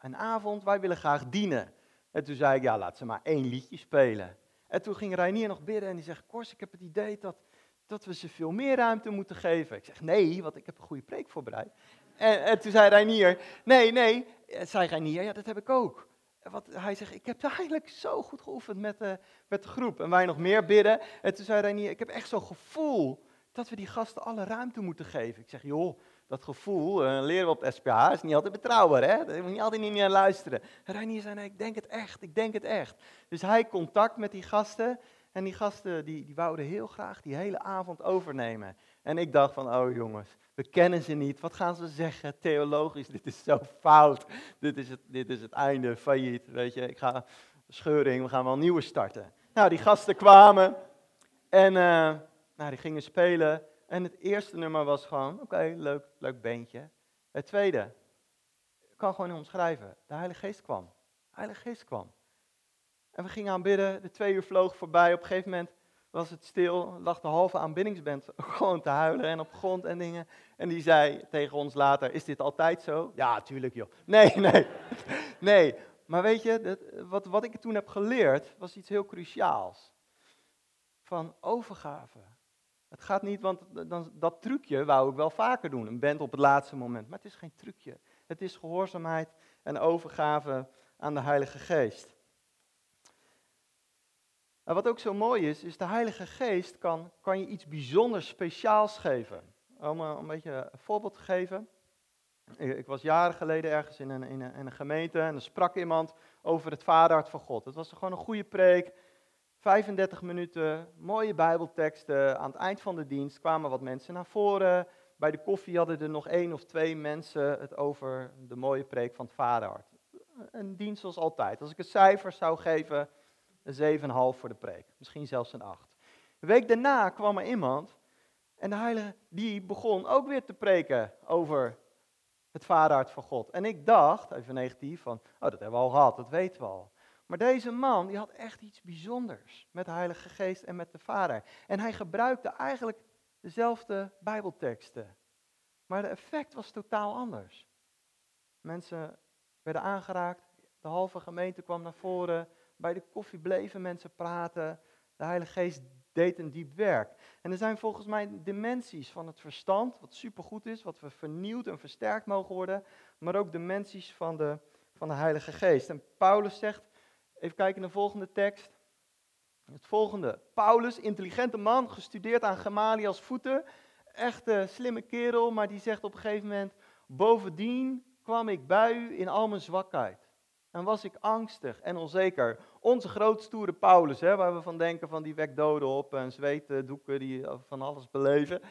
[0.00, 1.72] een avond, wij willen graag dienen.
[2.10, 4.36] En toen zei ik, ja, laat ze maar één liedje spelen.
[4.66, 7.36] En toen ging Reinier nog bidden en die zegt, Kors, ik heb het idee dat,
[7.88, 9.76] dat we ze veel meer ruimte moeten geven.
[9.76, 11.72] Ik zeg, nee, want ik heb een goede preek voorbereid.
[12.16, 14.26] En, en toen zei Reinier, nee, nee,
[14.62, 16.08] zei Reinier, ja, dat heb ik ook
[16.50, 20.00] wat, hij zegt, ik heb eigenlijk zo goed geoefend met de, met groep.
[20.00, 21.00] En wij nog meer bidden.
[21.22, 24.80] En toen zei Reinier, ik heb echt zo'n gevoel dat we die gasten alle ruimte
[24.80, 25.42] moeten geven.
[25.42, 29.02] Ik zeg, joh, dat gevoel uh, leren we op de SPH, is niet altijd betrouwbaar,
[29.02, 29.24] hè?
[29.24, 30.62] Daar moet je altijd niet naar luisteren.
[30.84, 32.94] En Reinier zei, nee, ik denk het echt, ik denk het echt.
[33.28, 34.98] Dus hij contact met die gasten.
[35.32, 38.76] En die gasten, die, die wouden heel graag die hele avond overnemen.
[39.02, 41.40] En ik dacht van, oh jongens, we kennen ze niet.
[41.40, 42.38] Wat gaan ze zeggen?
[42.38, 44.26] Theologisch, dit is zo fout.
[44.58, 46.48] Dit is het, dit is het einde, failliet.
[46.48, 47.24] Weet je, ik ga
[47.68, 49.32] scheuring, we gaan wel nieuwe starten.
[49.54, 50.76] Nou, die gasten kwamen
[51.48, 52.14] en uh,
[52.56, 53.62] nou, die gingen spelen.
[53.86, 56.88] En het eerste nummer was gewoon, oké, leuk, leuk beentje.
[57.30, 57.94] Het tweede,
[58.80, 59.96] ik kan gewoon niet omschrijven.
[60.06, 60.84] De Heilige Geest kwam.
[60.84, 62.12] De Heilige Geest kwam.
[63.18, 65.12] En we gingen aanbidden, de twee uur vloog voorbij.
[65.12, 65.70] Op een gegeven moment
[66.10, 70.28] was het stil, lag de halve aanbiddingsband gewoon te huilen en op grond en dingen.
[70.56, 73.12] En die zei tegen ons later, is dit altijd zo?
[73.14, 73.90] Ja, tuurlijk joh.
[74.04, 74.66] Nee, nee,
[75.50, 75.74] nee.
[76.06, 76.78] Maar weet je,
[77.08, 79.92] wat, wat ik toen heb geleerd, was iets heel cruciaals.
[81.02, 82.18] Van overgave.
[82.88, 86.30] Het gaat niet, want dan, dat trucje wou ik wel vaker doen, een band op
[86.30, 87.08] het laatste moment.
[87.08, 87.98] Maar het is geen trucje.
[88.26, 89.28] Het is gehoorzaamheid
[89.62, 92.16] en overgave aan de Heilige Geest.
[94.68, 98.28] En wat ook zo mooi is, is de Heilige Geest kan, kan je iets bijzonders
[98.28, 99.42] speciaals geven.
[99.80, 101.68] Om een, beetje een voorbeeld te geven.
[102.56, 106.14] Ik, was jaren geleden ergens in een, in, een, een, gemeente en er sprak iemand
[106.42, 107.64] over het vaderhart van God.
[107.64, 108.92] Het was gewoon een goede preek,
[109.58, 112.38] 35 minuten, mooie bijbelteksten.
[112.38, 114.86] Aan het eind van de dienst kwamen wat mensen naar voren.
[115.16, 119.14] Bij de koffie hadden er nog één of twee mensen het over de mooie preek
[119.14, 119.88] van het vaderhart.
[120.50, 121.60] Een dienst zoals altijd.
[121.60, 123.08] Als ik een cijfer zou geven,
[123.76, 124.86] een 7,5 voor de preek.
[124.96, 125.88] Misschien zelfs een 8.
[126.40, 127.98] Een week daarna kwam er iemand
[128.56, 131.78] En de heilige, die begon ook weer te preken over
[132.50, 133.50] het vaderhart van God.
[133.50, 136.68] En ik dacht, even negatief, van, oh dat hebben we al gehad, dat weten we
[136.68, 136.92] al.
[137.26, 140.98] Maar deze man, die had echt iets bijzonders met de Heilige Geest en met de
[140.98, 141.44] Vader.
[141.66, 142.98] En hij gebruikte eigenlijk
[143.40, 145.16] dezelfde Bijbelteksten.
[145.86, 147.66] Maar de effect was totaal anders.
[148.60, 149.18] Mensen
[149.62, 150.42] werden aangeraakt,
[150.80, 154.80] de halve gemeente kwam naar voren, bij de koffie bleven mensen praten,
[155.16, 157.38] de Heilige Geest deed een diep werk.
[157.42, 161.66] En er zijn volgens mij dimensies van het verstand, wat supergoed is, wat we vernieuwd
[161.66, 162.84] en versterkt mogen worden,
[163.18, 164.58] maar ook dimensies van de,
[164.94, 165.88] van de Heilige Geest.
[165.88, 166.82] En Paulus zegt,
[167.38, 168.70] even kijken naar de volgende tekst.
[169.64, 170.40] Het volgende.
[170.54, 173.64] Paulus, intelligente man, gestudeerd aan Gamaliel's voeten.
[174.12, 176.72] Echte slimme kerel, maar die zegt op een gegeven moment:
[177.06, 180.27] Bovendien kwam ik bij u in al mijn zwakheid.
[180.78, 182.58] En was ik angstig en onzeker.
[182.80, 186.86] Onze grootstoere Paulus, hè, waar we van denken van die wekt doden op en zweten,
[186.86, 188.62] doeken, die van alles beleven.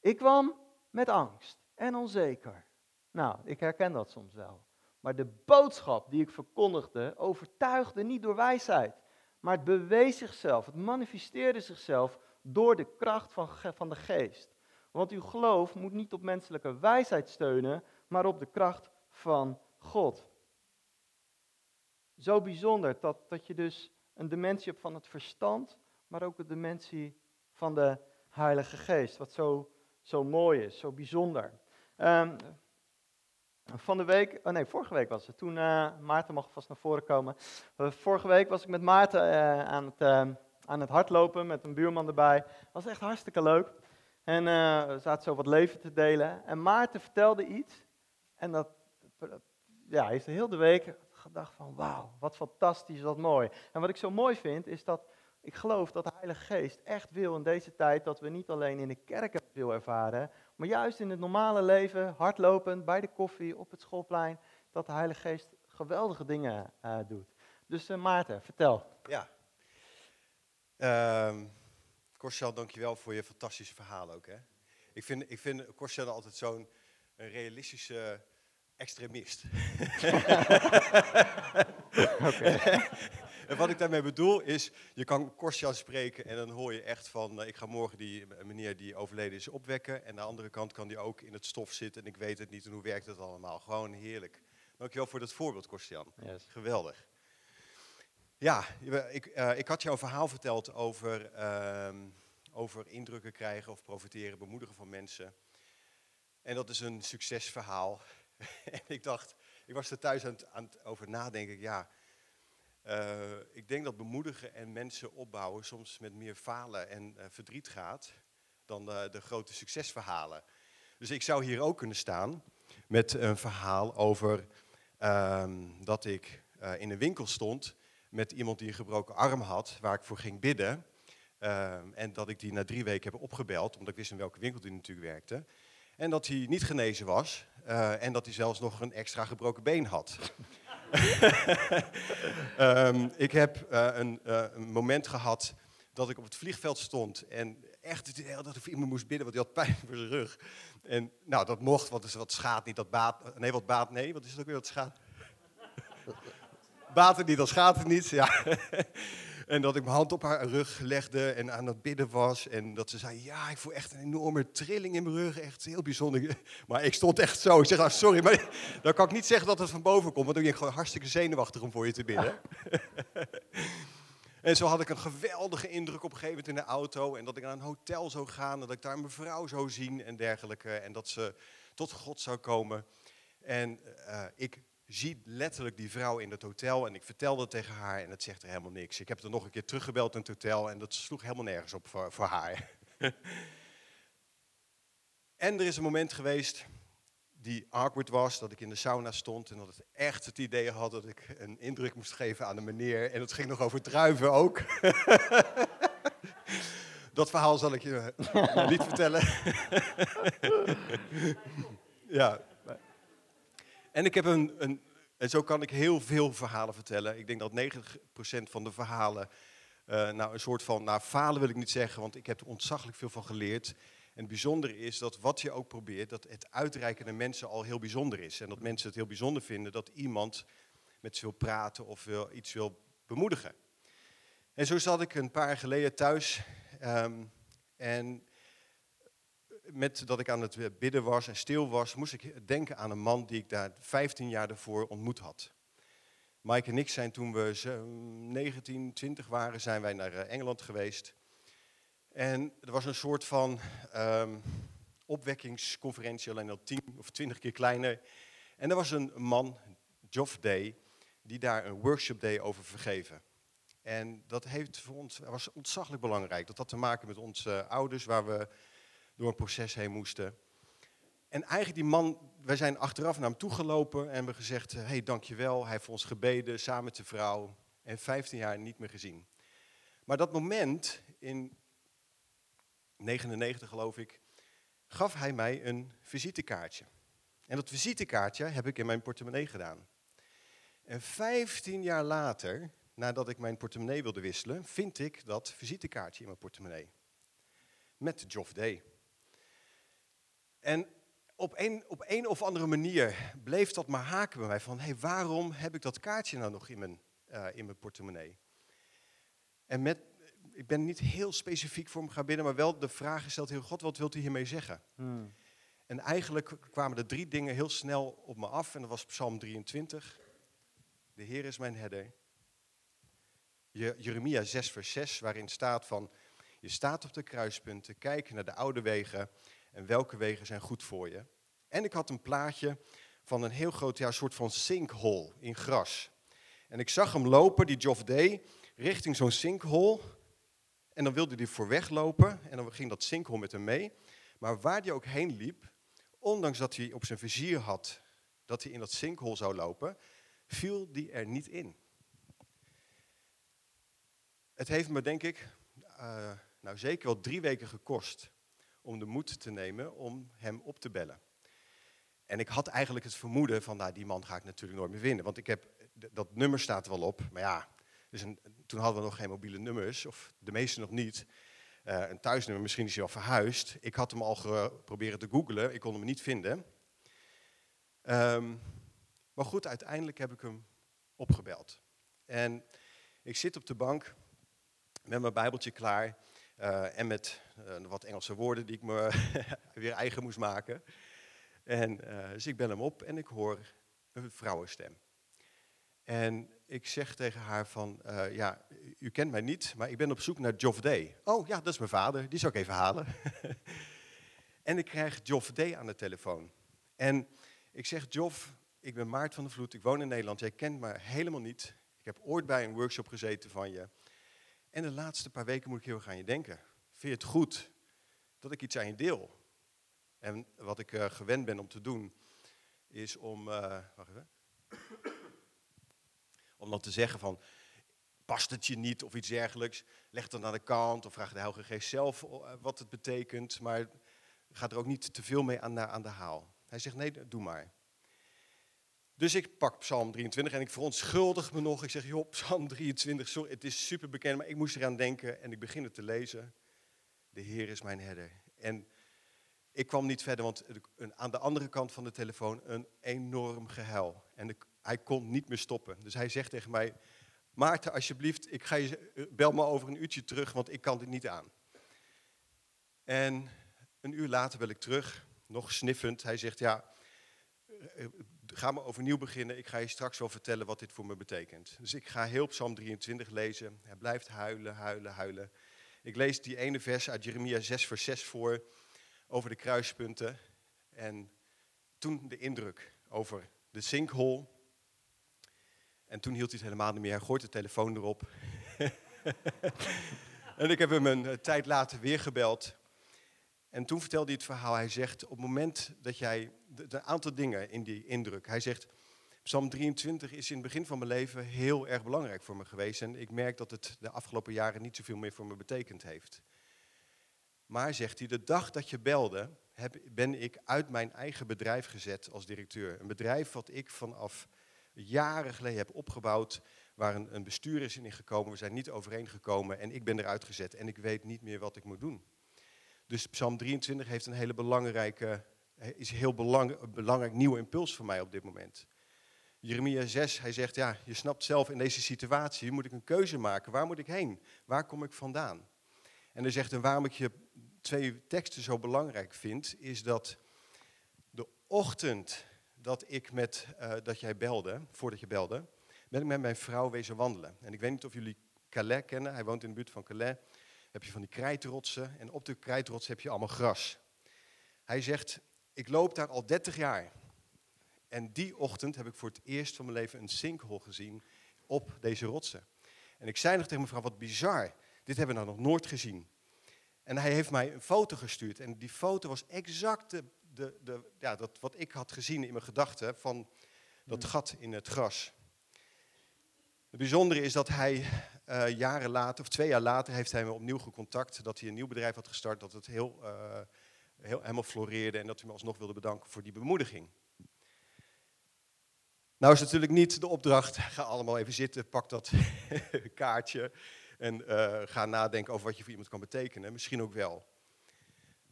[0.00, 0.54] Ik kwam
[0.90, 2.64] met angst en onzeker.
[3.10, 4.62] Nou, ik herken dat soms wel.
[5.00, 8.94] Maar de boodschap die ik verkondigde overtuigde niet door wijsheid.
[9.40, 14.56] Maar het bewees zichzelf, het manifesteerde zichzelf door de kracht van, van de geest.
[14.90, 20.34] Want uw geloof moet niet op menselijke wijsheid steunen, maar op de kracht van God.
[22.18, 26.46] Zo bijzonder dat, dat je dus een dimensie hebt van het verstand, maar ook een
[26.46, 27.20] dimensie
[27.52, 27.98] van de
[28.28, 29.16] Heilige Geest.
[29.16, 31.52] Wat zo, zo mooi is, zo bijzonder.
[31.96, 32.36] Um,
[33.74, 35.38] van de week, oh nee, vorige week was het.
[35.38, 37.36] Toen, uh, Maarten mag vast naar voren komen.
[37.76, 40.02] Uh, vorige week was ik met Maarten uh, aan, het,
[40.64, 42.44] aan het hardlopen met een buurman erbij.
[42.72, 43.72] Was echt hartstikke leuk.
[44.24, 44.44] En
[44.88, 46.44] we zaten zo wat leven te delen.
[46.44, 47.84] En Maarten vertelde iets.
[48.36, 48.68] En dat,
[49.88, 50.94] ja, heeft de hele week
[51.26, 53.48] gedacht van, wauw, wat fantastisch, wat mooi.
[53.72, 55.06] En wat ik zo mooi vind, is dat
[55.40, 58.78] ik geloof dat de Heilige Geest echt wil in deze tijd dat we niet alleen
[58.78, 63.56] in de kerken veel ervaren, maar juist in het normale leven, hardlopend, bij de koffie,
[63.56, 67.34] op het schoolplein, dat de Heilige Geest geweldige dingen uh, doet.
[67.66, 68.86] Dus uh, Maarten, vertel.
[69.02, 69.28] Ja.
[70.76, 71.42] Uh,
[72.16, 74.26] Korsel, dankjewel voor je fantastische verhaal ook.
[74.26, 74.36] Hè?
[74.92, 76.68] Ik vind, ik vind Korsel altijd zo'n
[77.16, 78.20] realistische
[78.76, 79.42] extremist.
[83.46, 87.08] En wat ik daarmee bedoel is, je kan Korsjan spreken en dan hoor je echt
[87.08, 90.04] van, uh, ik ga morgen die meneer die overleden is opwekken.
[90.04, 92.38] En aan de andere kant kan die ook in het stof zitten en ik weet
[92.38, 93.58] het niet en hoe werkt het allemaal.
[93.58, 94.42] Gewoon heerlijk.
[94.76, 96.12] Dankjewel voor dat voorbeeld, Korsjan.
[96.24, 96.44] Yes.
[96.48, 97.06] Geweldig.
[98.38, 98.64] Ja,
[99.10, 101.88] ik, uh, ik had jou een verhaal verteld over, uh,
[102.52, 105.34] over indrukken krijgen of profiteren, bemoedigen van mensen.
[106.42, 108.00] En dat is een succesverhaal.
[108.72, 109.34] en ik dacht,
[109.66, 111.88] ik was er thuis aan het, over nadenken, ja,
[112.86, 117.68] uh, ik denk dat bemoedigen en mensen opbouwen soms met meer falen en uh, verdriet
[117.68, 118.12] gaat
[118.64, 120.42] dan de grote succesverhalen.
[120.98, 122.42] Dus ik zou hier ook kunnen staan
[122.88, 124.46] met een verhaal over
[124.98, 126.42] ehm, dat ik
[126.78, 127.76] in een winkel stond
[128.08, 130.86] met iemand die een gebroken arm had, waar ik voor ging bidden.
[131.38, 134.40] Ehm, en dat ik die na drie weken heb opgebeld, omdat ik wist in welke
[134.40, 135.44] winkel die natuurlijk werkte.
[135.96, 137.46] En dat hij niet genezen was
[138.00, 140.18] en dat hij zelfs nog een extra gebroken been had.
[142.58, 145.54] um, ik heb uh, een, uh, een, moment gehad
[145.92, 149.32] dat ik op het vliegveld stond en echt de hele dag voor iemand moest bidden,
[149.32, 150.38] want hij had pijn voor zijn rug.
[150.82, 154.24] En nou, dat mocht, want wat schaadt niet, dat baat, nee, wat baat, nee, wat
[154.24, 154.98] is het ook weer, wat schaadt?
[156.94, 158.44] Baat het niet, dan schaadt het niet, ja.
[159.46, 162.48] En dat ik mijn hand op haar rug legde en aan het bidden was.
[162.48, 165.38] En dat ze zei, ja, ik voel echt een enorme trilling in mijn rug.
[165.38, 166.36] Echt heel bijzonder.
[166.66, 167.60] Maar ik stond echt zo.
[167.60, 168.48] Ik zeg, ah, sorry, maar
[168.82, 170.24] dan kan ik niet zeggen dat het van boven komt.
[170.24, 172.34] Want dan ben ik gewoon hartstikke zenuwachtig om voor je te bidden.
[174.40, 177.14] En zo had ik een geweldige indruk op een gegeven moment in de auto.
[177.14, 178.52] En dat ik naar een hotel zou gaan.
[178.52, 180.76] En dat ik daar mijn vrouw zou zien en dergelijke.
[180.76, 181.34] En dat ze
[181.74, 182.86] tot God zou komen.
[183.40, 187.74] En uh, ik zie letterlijk die vrouw in het hotel en ik vertelde het tegen
[187.74, 189.00] haar en het zegt er helemaal niks.
[189.00, 191.74] Ik heb er nog een keer teruggebeld in het hotel en dat sloeg helemaal nergens
[191.74, 192.70] op voor, haar.
[195.36, 196.66] en er is een moment geweest
[197.32, 200.70] die awkward was, dat ik in de sauna stond en dat ik echt het idee
[200.70, 203.12] had dat ik een indruk moest geven aan de meneer.
[203.12, 204.62] En het ging nog over druiven ook.
[207.12, 208.14] dat verhaal zal ik je
[208.68, 209.20] niet vertellen.
[212.18, 212.44] ja,
[213.96, 214.82] en ik heb een, een,
[215.16, 217.18] en zo kan ik heel veel verhalen vertellen.
[217.18, 219.28] Ik denk dat 90% van de verhalen,
[219.86, 222.46] uh, nou een soort van, nou falen wil ik niet zeggen, want ik heb er
[222.46, 223.68] ontzaglijk veel van geleerd.
[223.68, 227.62] En het bijzondere is dat wat je ook probeert, dat het uitreiken naar mensen al
[227.62, 228.40] heel bijzonder is.
[228.40, 230.44] En dat mensen het heel bijzonder vinden dat iemand
[231.00, 233.54] met ze wil praten of wil, iets wil bemoedigen.
[234.54, 236.42] En zo zat ik een paar jaar geleden thuis
[236.82, 237.32] um,
[237.76, 238.26] en
[239.72, 242.98] met dat ik aan het bidden was en stil was, moest ik denken aan een
[242.98, 245.52] man die ik daar 15 jaar daarvoor ontmoet had.
[246.40, 247.72] Mike en ik zijn toen we
[248.20, 251.14] 19, 20 waren, zijn wij naar eh, Engeland geweest.
[252.12, 253.60] En er was een soort van
[253.96, 254.42] um,
[255.06, 258.00] opwekkingsconferentie, alleen al 10 of 20 keer kleiner.
[258.56, 259.56] En er was een man,
[260.10, 260.76] Geoff Day,
[261.22, 263.22] die daar een workshop day over vergeven.
[263.82, 266.46] En dat heeft voor ons, was ontzaglijk belangrijk.
[266.46, 268.48] Dat had te maken met onze ouders, waar we
[269.16, 270.38] door een proces heen moesten.
[271.28, 275.02] En eigenlijk die man, wij zijn achteraf naar hem toegelopen en hebben gezegd, hé hey,
[275.02, 277.56] dankjewel, hij heeft voor ons gebeden, samen met de vrouw.
[277.82, 279.26] En 15 jaar niet meer gezien.
[280.04, 281.56] Maar dat moment, in
[282.96, 284.20] 99 geloof ik,
[284.86, 286.84] gaf hij mij een visitekaartje.
[287.46, 289.88] En dat visitekaartje heb ik in mijn portemonnee gedaan.
[290.84, 296.26] En 15 jaar later, nadat ik mijn portemonnee wilde wisselen, vind ik dat visitekaartje in
[296.26, 296.90] mijn portemonnee.
[297.96, 298.82] Met Geoff Day.
[300.66, 300.86] En
[301.36, 304.84] op een, op een of andere manier bleef dat maar haken bij mij van, hé,
[304.84, 307.00] hey, waarom heb ik dat kaartje nou nog in mijn,
[307.30, 308.36] uh, in mijn portemonnee?
[309.66, 309.98] En met,
[310.52, 313.62] ik ben niet heel specifiek voor hem gaan bidden, maar wel de vraag gesteld, Heer
[313.62, 314.82] God, wat wilt u hiermee zeggen?
[314.94, 315.34] Hmm.
[315.86, 319.38] En eigenlijk kwamen er drie dingen heel snel op me af, en dat was Psalm
[319.38, 320.20] 23.
[321.14, 322.12] De Heer is mijn herder.
[323.70, 326.10] Jeremia 6 vers 6, waarin staat van,
[326.60, 329.30] je staat op de kruispunten, kijk naar de oude wegen
[329.76, 331.24] en welke wegen zijn goed voor je.
[331.68, 332.78] En ik had een plaatje
[333.22, 336.10] van een heel groot ja, soort van sinkhole in gras.
[336.68, 338.42] En ik zag hem lopen, die Geoff Day,
[338.76, 340.00] richting zo'n sinkhole.
[340.92, 343.92] En dan wilde hij voor weglopen en dan ging dat sinkhole met hem mee.
[344.38, 345.70] Maar waar hij ook heen liep,
[346.18, 348.00] ondanks dat hij op zijn vizier had
[348.44, 349.96] dat hij in dat sinkhole zou lopen,
[350.46, 351.76] viel die er niet in.
[354.54, 355.48] Het heeft me, denk ik,
[355.98, 358.30] uh, nou zeker wel drie weken gekost
[358.86, 361.20] om de moed te nemen om hem op te bellen.
[362.26, 365.00] En ik had eigenlijk het vermoeden van, nou, die man ga ik natuurlijk nooit meer
[365.00, 365.24] vinden.
[365.24, 367.68] Want ik heb, dat nummer staat wel op, maar ja,
[368.10, 368.24] dus
[368.66, 371.26] toen hadden we nog geen mobiele nummers, of de meeste nog niet.
[371.84, 373.76] Uh, een thuisnummer, misschien is hij al verhuisd.
[373.80, 376.64] Ik had hem al geprobeerd te googlen, ik kon hem niet vinden.
[378.02, 378.60] Um,
[379.34, 380.66] maar goed, uiteindelijk heb ik hem
[381.16, 381.80] opgebeld.
[382.24, 382.64] En
[383.22, 384.14] ik zit op de bank
[385.02, 386.18] met mijn bijbeltje klaar.
[386.60, 389.10] Uh, en met uh, wat Engelse woorden die ik me
[389.74, 390.82] weer eigen moest maken.
[391.64, 393.58] En, uh, dus ik bel hem op en ik hoor
[394.12, 394.96] een vrouwenstem.
[396.04, 398.66] En ik zeg tegen haar van, ja,
[398.98, 401.16] u kent mij niet, maar ik ben op zoek naar Geoff Day.
[401.24, 403.06] Oh ja, dat is mijn vader, die zou ik even halen.
[404.62, 406.50] en ik krijg Geoff Day aan de telefoon.
[406.96, 407.28] En
[407.72, 410.80] ik zeg, Geoff, ik ben Maart van der Vloed, ik woon in Nederland, jij kent
[410.80, 411.76] me helemaal niet.
[411.98, 413.88] Ik heb ooit bij een workshop gezeten van je.
[414.70, 416.56] En de laatste paar weken moet ik heel erg aan je denken.
[416.90, 417.70] Vind je het goed
[418.38, 419.44] dat ik iets aan je deel?
[420.18, 422.14] En wat ik uh, gewend ben om te doen,
[422.88, 424.28] is om, uh, wacht even,
[426.56, 427.40] om dan te zeggen van,
[428.24, 431.38] past het je niet of iets dergelijks, leg dan aan de kant of vraag de
[431.38, 433.88] Heilige Geest zelf eh, wat het betekent, maar
[434.52, 436.54] ga er ook niet te veel mee aan de haal.
[436.66, 437.72] Hij zegt, nee, doe maar.
[439.16, 441.84] Dus ik pak Psalm 23 en ik verontschuldig me nog.
[441.84, 445.42] Ik zeg, joh, Psalm 23, sorry, het is super bekend, maar ik moest eraan denken
[445.42, 446.54] en ik begin het te lezen.
[447.30, 448.30] De Heer is mijn herder.
[448.56, 448.88] En
[449.72, 450.64] ik kwam niet verder, want
[451.14, 454.24] aan de andere kant van de telefoon een enorm gehuil.
[454.34, 456.02] En hij kon niet meer stoppen.
[456.02, 456.94] Dus hij zegt tegen mij,
[457.56, 460.98] Maarten, alsjeblieft, ik ga je, eh, bel me over een uurtje terug, want ik kan
[460.98, 461.50] dit niet aan.
[463.04, 463.48] En
[464.00, 466.22] een uur later bel ik terug, nog sniffend.
[466.22, 466.84] Hij zegt, ja,
[467.66, 468.06] eh,
[468.56, 469.58] ga maar overnieuw beginnen.
[469.58, 471.76] Ik ga je straks wel vertellen wat dit voor me betekent.
[471.80, 473.80] Dus ik ga heel Psalm 23 lezen.
[473.82, 475.50] Hij blijft huilen, huilen, huilen.
[476.02, 478.62] Ik lees die ene vers uit Jeremia 6, vers 6 voor,
[479.26, 480.38] over de kruispunten.
[480.92, 481.30] En
[481.98, 484.46] toen de indruk over de sinkhole.
[486.06, 487.16] En toen hield hij het helemaal niet meer.
[487.16, 488.30] Hij gooit de telefoon erop.
[490.56, 492.76] en ik heb hem een eh, tijd later weer gebeld.
[493.76, 494.74] En toen vertelde hij het verhaal.
[494.74, 498.46] Hij zegt, op het moment dat jij, een aantal dingen in die indruk.
[498.46, 498.86] Hij zegt,
[499.42, 503.02] Psalm 23 is in het begin van mijn leven heel erg belangrijk voor me geweest.
[503.02, 506.42] En ik merk dat het de afgelopen jaren niet zoveel meer voor me betekend heeft.
[507.66, 511.86] Maar zegt hij, de dag dat je belde, heb, ben ik uit mijn eigen bedrijf
[511.86, 513.00] gezet als directeur.
[513.00, 514.48] Een bedrijf wat ik vanaf
[514.92, 516.62] jaren geleden heb opgebouwd,
[516.94, 518.50] waar een, een bestuur is in gekomen.
[518.50, 521.76] We zijn niet overeengekomen en ik ben eruit gezet en ik weet niet meer wat
[521.76, 522.24] ik moet doen.
[523.06, 525.44] Dus Psalm 23 heeft een hele belangrijke,
[525.96, 528.86] is een heel belang, belangrijk nieuwe impuls voor mij op dit moment.
[529.60, 533.38] Jeremia 6, hij zegt, ja, je snapt zelf in deze situatie, moet ik een keuze
[533.38, 533.72] maken.
[533.72, 534.42] Waar moet ik heen?
[534.64, 535.68] Waar kom ik vandaan?
[536.32, 537.30] En hij zegt, en waarom ik je
[537.80, 540.38] twee teksten zo belangrijk vind, is dat
[541.30, 545.64] de ochtend dat, ik met, uh, dat jij belde, voordat je belde,
[546.08, 547.56] ben ik met mijn vrouw wezen wandelen.
[547.60, 548.36] En ik weet niet of jullie
[548.70, 550.36] Calais kennen, hij woont in de buurt van Calais.
[550.96, 553.98] Heb je van die krijtrotsen en op de krijtrotsen heb je allemaal gras.
[554.84, 555.40] Hij zegt,
[555.72, 557.12] ik loop daar al 30 jaar.
[558.08, 561.24] En die ochtend heb ik voor het eerst van mijn leven een sinkhole gezien
[561.66, 562.66] op deze rotsen.
[563.18, 566.28] En ik zei nog tegen mevrouw, wat bizar, dit hebben we nou nog nooit gezien.
[567.02, 568.60] En hij heeft mij een foto gestuurd.
[568.60, 572.52] En die foto was exact de, de, de, ja, dat, wat ik had gezien in
[572.52, 573.48] mijn gedachten van
[574.04, 574.30] dat hmm.
[574.30, 575.32] gat in het gras.
[576.90, 578.06] Het bijzondere is dat hij
[578.46, 581.44] uh, jaren later, of twee jaar later, heeft hij me opnieuw gecontact.
[581.44, 583.58] Dat hij een nieuw bedrijf had gestart, dat het heel, uh,
[584.20, 587.08] heel, helemaal floreerde en dat hij me alsnog wilde bedanken voor die bemoediging.
[589.36, 592.32] Nou is natuurlijk niet de opdracht, ga allemaal even zitten, pak dat
[593.14, 593.72] kaartje
[594.18, 596.72] en uh, ga nadenken over wat je voor iemand kan betekenen.
[596.72, 597.46] Misschien ook wel.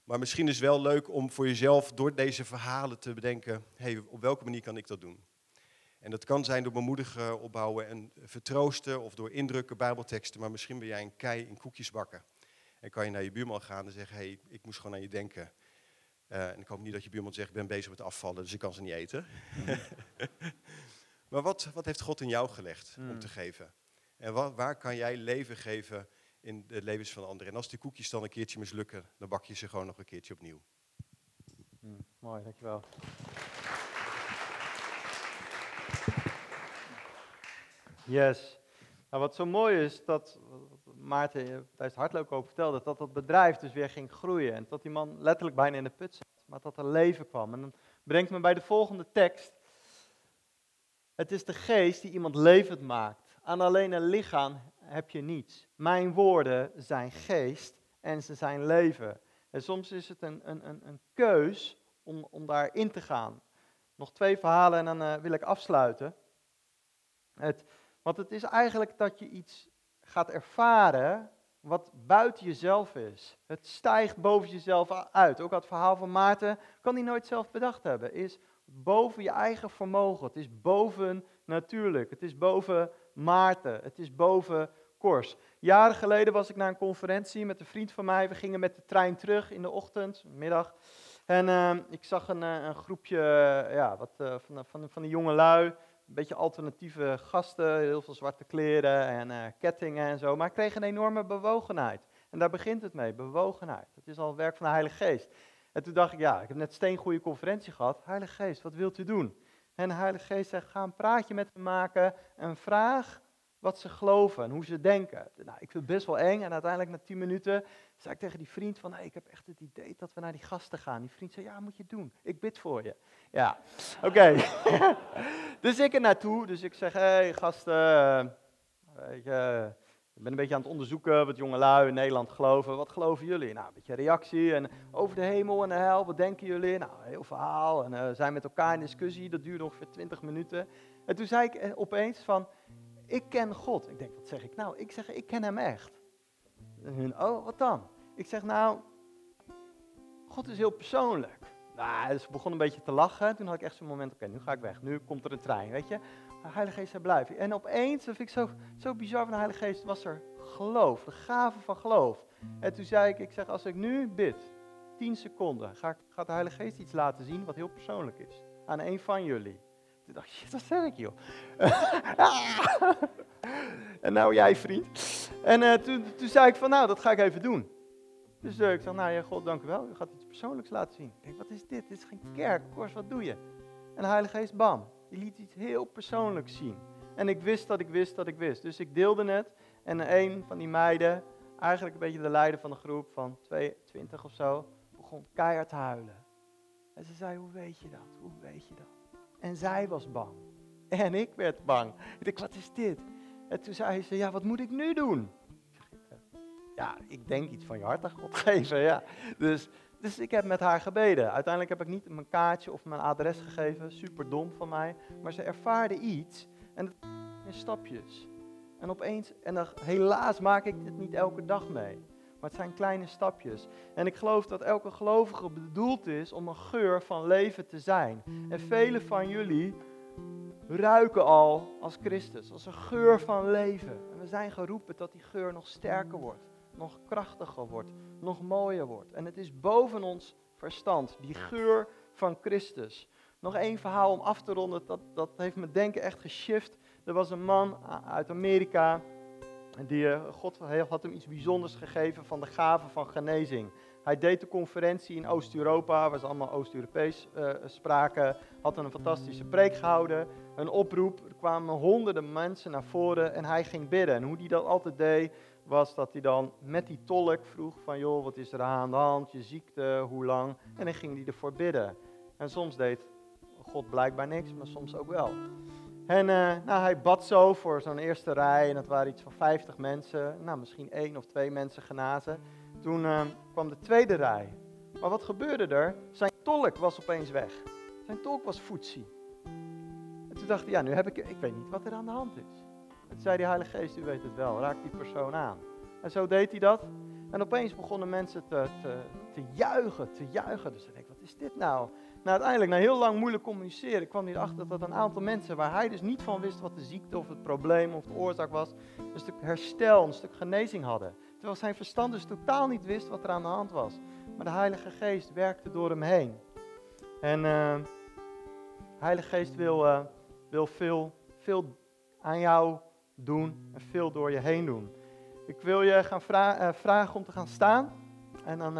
[0.05, 4.03] Maar misschien is het wel leuk om voor jezelf door deze verhalen te bedenken, hey,
[4.07, 5.25] op welke manier kan ik dat doen?
[6.05, 10.41] En dat kan zijn door bemoedigen, opbouwen en vertroosten of door indrukken, bijbelteksten.
[10.41, 12.25] Maar misschien ben jij een kei in koekjes bakken.
[12.81, 15.09] En kan je naar je buurman gaan en zeggen, hey, ik moest gewoon aan je
[15.09, 15.53] denken.
[16.29, 18.53] Uh, en ik hoop niet dat je buurman zegt, ik ben bezig met afvallen, dus
[18.53, 19.27] ik kan ze niet eten.
[21.31, 23.37] maar wat, wat heeft God in jou gelegd om te hmm.
[23.37, 23.73] geven?
[24.17, 26.09] En wat, waar kan jij leven geven
[26.41, 27.53] in de levens van anderen?
[27.53, 30.05] En als die koekjes dan een keertje mislukken, dan bak je ze gewoon nog een
[30.05, 30.61] keertje opnieuw.
[31.81, 32.85] Hmm, mooi, dankjewel.
[38.05, 38.61] Yes.
[39.11, 40.41] Nou, wat zo mooi is, dat
[40.95, 44.55] Maarten tijdens het hardlopen ook vertelde, dat dat bedrijf dus weer ging groeien.
[44.55, 47.53] En dat die man letterlijk bijna in de put zat, maar dat er leven kwam.
[47.53, 49.53] En dan brengt me bij de volgende tekst.
[51.15, 53.23] Het is de geest die iemand levend maakt.
[53.43, 55.67] Aan alleen een lichaam heb je niets.
[55.75, 59.21] Mijn woorden zijn geest en ze zijn leven.
[59.51, 63.43] En soms is het een, een, een, een keus om, om daarin te gaan.
[63.95, 66.15] Nog twee verhalen en dan uh, wil ik afsluiten.
[67.35, 67.65] Het,
[68.05, 69.69] want het is eigenlijk dat je iets
[70.01, 73.39] gaat ervaren wat buiten jezelf is.
[73.47, 75.41] Het stijgt boven jezelf uit.
[75.41, 78.15] Ook het verhaal van Maarten kan hij nooit zelf bedacht hebben.
[78.15, 80.27] Is boven je eigen vermogen.
[80.27, 82.11] Het is boven natuurlijk.
[82.11, 83.81] Het is boven Maarten.
[83.83, 85.37] Het is boven Kors.
[85.59, 88.29] Jaren geleden was ik naar een conferentie met een vriend van mij.
[88.29, 90.75] We gingen met de trein terug in de ochtend, middag.
[91.27, 93.19] En uh, ik zag een, eh, een groepje
[93.73, 95.75] ja, wat, uh, van, van, van die jonge lui
[96.09, 100.37] een beetje alternatieve gasten, heel veel zwarte kleren en uh, kettingen en zo.
[100.37, 102.01] Maar ik kreeg een enorme bewogenheid.
[102.31, 103.89] En daar begint het mee, bewogenheid.
[103.95, 105.29] Het is al het werk van de Heilige Geest.
[105.73, 108.05] En toen dacht ik, ja, ik heb net een goede conferentie gehad.
[108.05, 109.39] Heilige Geest, wat wilt u doen?
[109.75, 113.21] En de Heilige Geest zegt, ga een praatje met hem maken en vraag
[113.65, 115.29] wat ze geloven en hoe ze denken.
[115.37, 117.65] Nou, ik vind het best wel eng en uiteindelijk na tien minuten
[117.97, 120.33] zei ik tegen die vriend van, hey, ik heb echt het idee dat we naar
[120.33, 121.01] die gasten gaan.
[121.01, 122.13] Die vriend zei, ja, moet je doen.
[122.23, 122.97] Ik bid voor je.
[123.31, 123.59] Ja,
[124.03, 124.35] oké.
[125.61, 128.37] dus ik er naartoe, dus ik zeg, hé hey, gasten,
[128.95, 129.73] weet je,
[130.15, 132.77] ik ben een beetje aan het onderzoeken wat jonge lui in Nederland geloven.
[132.77, 133.53] Wat geloven jullie?
[133.53, 136.79] Nou, een beetje reactie en over de hemel en de hel, wat denken jullie?
[136.79, 140.23] Nou, een heel verhaal en uh, zijn met elkaar in discussie, dat duurde ongeveer 20
[140.23, 140.69] minuten.
[141.07, 142.47] En toen zei ik eh, opeens van,
[143.07, 143.89] ik ken God.
[143.89, 144.79] Ik denk, wat zeg ik nou?
[144.79, 145.93] Ik zeg, ik ken hem echt.
[146.81, 147.87] Hun, oh, wat dan?
[148.15, 148.79] Ik zeg, nou,
[150.29, 151.39] God is heel persoonlijk.
[151.77, 153.37] Nou, dus begon een beetje te lachen.
[153.37, 154.83] Toen had ik echt zo'n moment, oké, nu ga ik weg.
[154.83, 155.99] Nu komt er een trein, weet je.
[156.43, 157.31] De Heilige Geest blijf.
[157.31, 161.05] En opeens, dat vind ik zo, zo bizar van de Heilige Geest, was er geloof.
[161.05, 162.25] De gave van geloof.
[162.61, 164.55] En toen zei ik, ik zeg, als ik nu bid,
[164.99, 168.41] 10 seconden, ga, gaat de Heilige Geest iets laten zien wat heel persoonlijk is.
[168.67, 169.61] Aan een van jullie.
[170.05, 171.13] Toen dacht shit, wat zeg ik joh?
[174.07, 175.31] en nou jij vriend.
[175.43, 177.69] En uh, toen, toen zei ik van, nou, dat ga ik even doen.
[178.41, 179.89] Dus uh, ik zeg, nou ja, God, dank u wel.
[179.89, 181.13] U gaat iets persoonlijks laten zien.
[181.17, 181.89] Ik denk, wat is dit?
[181.89, 182.63] Dit is geen kerk.
[182.75, 183.37] Kors, wat doe je?
[183.95, 184.89] En de Heilige Geest, bam.
[185.11, 186.77] Die liet iets heel persoonlijks zien.
[187.15, 188.63] En ik wist dat ik wist dat ik wist.
[188.63, 189.51] Dus ik deelde het.
[189.85, 191.25] En een van die meiden,
[191.59, 195.75] eigenlijk een beetje de leider van de groep van 22 of zo, begon keihard te
[195.75, 196.25] huilen.
[196.95, 198.09] En ze zei, hoe weet je dat?
[198.21, 198.94] Hoe weet je dat?
[199.45, 200.33] En zij was bang.
[200.89, 201.93] En ik werd bang.
[202.19, 203.01] Ik dacht, wat is dit?
[203.49, 205.31] En toen zei ze, ja, wat moet ik nu doen?
[206.75, 209.03] Ja, ik denk iets van je hart aan God geven, ja.
[209.39, 209.69] Dus,
[210.01, 211.33] dus ik heb met haar gebeden.
[211.33, 214.97] Uiteindelijk heb ik niet mijn kaartje of mijn adres gegeven, super dom van mij.
[215.23, 216.95] Maar ze ervaarde iets en het
[217.47, 218.29] in stapjes.
[218.81, 222.05] En opeens, en dan, helaas maak ik dit niet elke dag mee.
[222.45, 223.69] Maar het zijn kleine stapjes.
[223.95, 228.23] En ik geloof dat elke gelovige bedoeld is om een geur van leven te zijn.
[228.49, 229.75] En vele van jullie
[230.69, 234.01] ruiken al als Christus, als een geur van leven.
[234.13, 237.89] En we zijn geroepen dat die geur nog sterker wordt nog krachtiger wordt,
[238.21, 239.13] nog mooier wordt.
[239.13, 243.09] En het is boven ons verstand, die geur van Christus.
[243.39, 246.79] Nog één verhaal om af te ronden, dat, dat heeft mijn denken echt geshift.
[247.05, 247.77] Er was een man
[248.07, 249.03] uit Amerika,
[249.87, 250.59] die, uh, God
[250.89, 253.71] had hem iets bijzonders gegeven van de gave van genezing.
[254.03, 258.37] Hij deed de conferentie in Oost-Europa, waar ze allemaal Oost-Europees uh, spraken.
[258.63, 261.21] Had een fantastische preek gehouden, een oproep.
[261.29, 264.15] Er kwamen honderden mensen naar voren en hij ging bidden.
[264.15, 267.99] En hoe hij dat altijd deed, was dat hij dan met die tolk vroeg van...
[267.99, 270.57] joh, wat is er aan de hand, je ziekte, hoe lang?
[270.77, 271.97] En dan ging hij ervoor bidden.
[272.37, 273.07] En soms deed
[273.63, 275.31] God blijkbaar niks, maar soms ook wel.
[276.07, 279.33] En uh, nou, hij bad zo voor zo'n eerste rij en dat waren iets van
[279.33, 280.39] 50 mensen.
[280.45, 282.39] Nou, misschien één of twee mensen genazen.
[282.81, 283.21] Toen uh,
[283.53, 284.55] kwam de tweede rij.
[285.01, 285.97] Maar wat gebeurde er?
[286.11, 287.53] Zijn tolk was opeens weg.
[288.07, 289.07] Zijn tolk was voetzie.
[290.29, 292.11] En toen dacht hij, ja, nu heb ik, ik weet niet wat er aan de
[292.11, 292.65] hand is.
[293.09, 295.59] Toen zei de Heilige Geest, u weet het wel, raak die persoon aan.
[296.03, 296.83] En zo deed hij dat.
[297.31, 298.97] En opeens begonnen mensen te, te,
[299.33, 300.73] te juichen, te juichen.
[300.73, 301.89] Dus ik denk, wat is dit nou?
[302.25, 305.73] Nou, uiteindelijk, na heel lang moeilijk communiceren, kwam hij erachter dat een aantal mensen waar
[305.73, 308.75] hij dus niet van wist wat de ziekte of het probleem of de oorzaak was,
[309.13, 311.15] een stuk herstel, een stuk genezing hadden.
[311.35, 313.99] Terwijl zijn verstand dus totaal niet wist wat er aan de hand was.
[314.37, 316.39] Maar de Heilige Geest werkte door hem heen.
[317.21, 317.45] En uh,
[317.75, 320.01] de Heilige Geest wil, uh,
[320.51, 321.77] wil veel, veel
[322.21, 322.79] aan jou
[323.15, 324.91] doen en veel door je heen doen.
[325.47, 327.93] Ik wil je gaan uh, vragen om te gaan staan.
[328.45, 328.79] En dan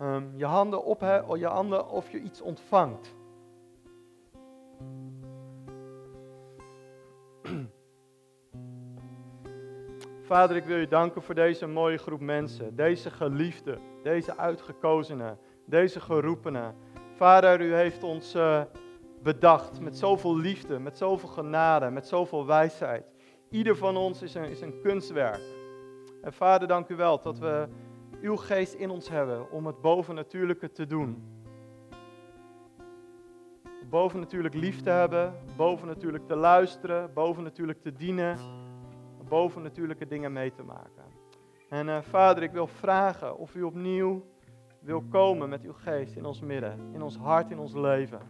[0.00, 1.00] um, je handen op,
[1.36, 3.14] je handen of je iets ontvangt.
[10.26, 16.00] Vader, ik wil je danken voor deze mooie groep mensen, deze geliefden, deze uitgekozenen, deze
[16.00, 16.74] geroepenen.
[17.16, 18.62] Vader, u heeft ons uh,
[19.22, 23.04] bedacht met zoveel liefde, met zoveel genade, met zoveel wijsheid.
[23.50, 25.42] Ieder van ons is een, is een kunstwerk.
[26.22, 27.68] En Vader, dank u wel dat we
[28.26, 31.34] uw geest in ons hebben om het bovennatuurlijke te doen.
[33.90, 38.38] Bovennatuurlijk lief te hebben, bovennatuurlijk te luisteren, bovennatuurlijk te dienen,
[39.28, 41.04] bovennatuurlijke dingen mee te maken.
[41.68, 44.24] En uh, Vader, ik wil vragen of u opnieuw
[44.80, 48.20] wil komen met uw geest in ons midden, in ons hart, in ons leven.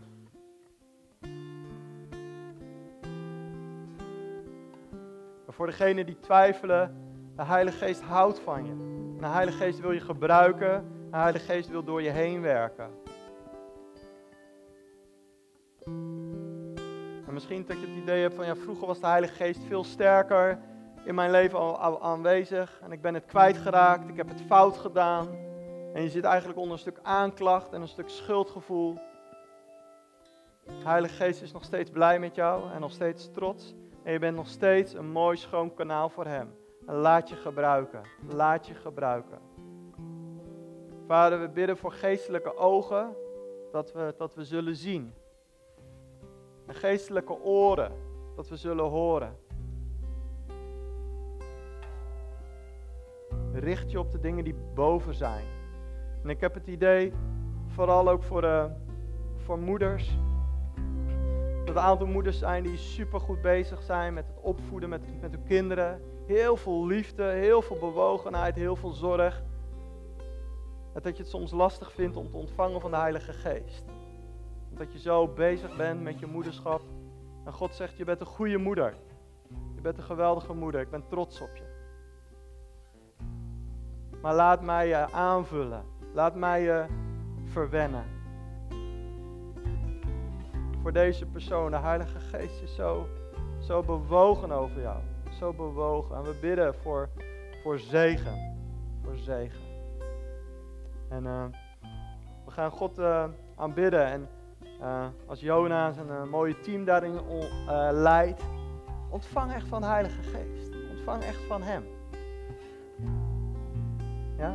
[5.48, 6.96] Voor degenen die twijfelen,
[7.36, 8.95] de Heilige Geest houdt van je.
[9.18, 11.08] De Heilige Geest wil je gebruiken.
[11.10, 12.90] De Heilige Geest wil door je heen werken.
[17.26, 19.84] En misschien dat je het idee hebt van ja, vroeger was de Heilige Geest veel
[19.84, 20.58] sterker
[21.04, 22.80] in mijn leven al, aanwezig.
[22.82, 25.28] En ik ben het kwijtgeraakt, ik heb het fout gedaan.
[25.94, 28.94] En je zit eigenlijk onder een stuk aanklacht en een stuk schuldgevoel.
[30.64, 33.74] De Heilige Geest is nog steeds blij met jou en nog steeds trots.
[34.02, 36.65] En je bent nog steeds een mooi schoon kanaal voor Hem.
[36.86, 38.00] En laat je gebruiken.
[38.28, 39.38] Laat je gebruiken.
[41.06, 43.16] Vader, we bidden voor geestelijke ogen
[43.72, 45.14] dat we, dat we zullen zien.
[46.66, 47.92] En geestelijke oren
[48.36, 49.36] dat we zullen horen.
[53.52, 55.44] Richt je op de dingen die boven zijn.
[56.22, 57.12] En ik heb het idee,
[57.66, 58.64] vooral ook voor, de, eh,
[59.36, 60.18] voor moeders,
[61.58, 65.20] dat er een aantal moeders zijn die super goed bezig zijn met het opvoeden met,
[65.20, 69.42] met hun kinderen Heel veel liefde, heel veel bewogenheid, heel veel zorg.
[70.92, 73.84] En dat je het soms lastig vindt om te ontvangen van de Heilige Geest.
[74.70, 76.80] Omdat je zo bezig bent met je moederschap.
[77.44, 78.94] En God zegt, je bent een goede moeder.
[79.74, 80.80] Je bent een geweldige moeder.
[80.80, 81.64] Ik ben trots op je.
[84.22, 85.84] Maar laat mij je aanvullen.
[86.12, 86.86] Laat mij je
[87.44, 88.04] verwennen.
[90.82, 93.06] Voor deze persoon, de Heilige Geest is zo,
[93.58, 94.98] zo bewogen over jou
[95.36, 96.16] zo bewogen.
[96.16, 97.08] En we bidden voor,
[97.62, 98.56] voor zegen.
[99.02, 99.60] Voor zegen.
[101.08, 101.44] En uh,
[102.44, 103.24] we gaan God uh,
[103.56, 104.06] aanbidden.
[104.06, 104.28] En
[104.80, 107.20] uh, als Jonas een mooie team daarin
[107.92, 108.42] leidt,
[109.10, 110.74] ontvang echt van de Heilige Geest.
[110.90, 111.84] Ontvang echt van Hem.
[114.38, 114.54] Ja?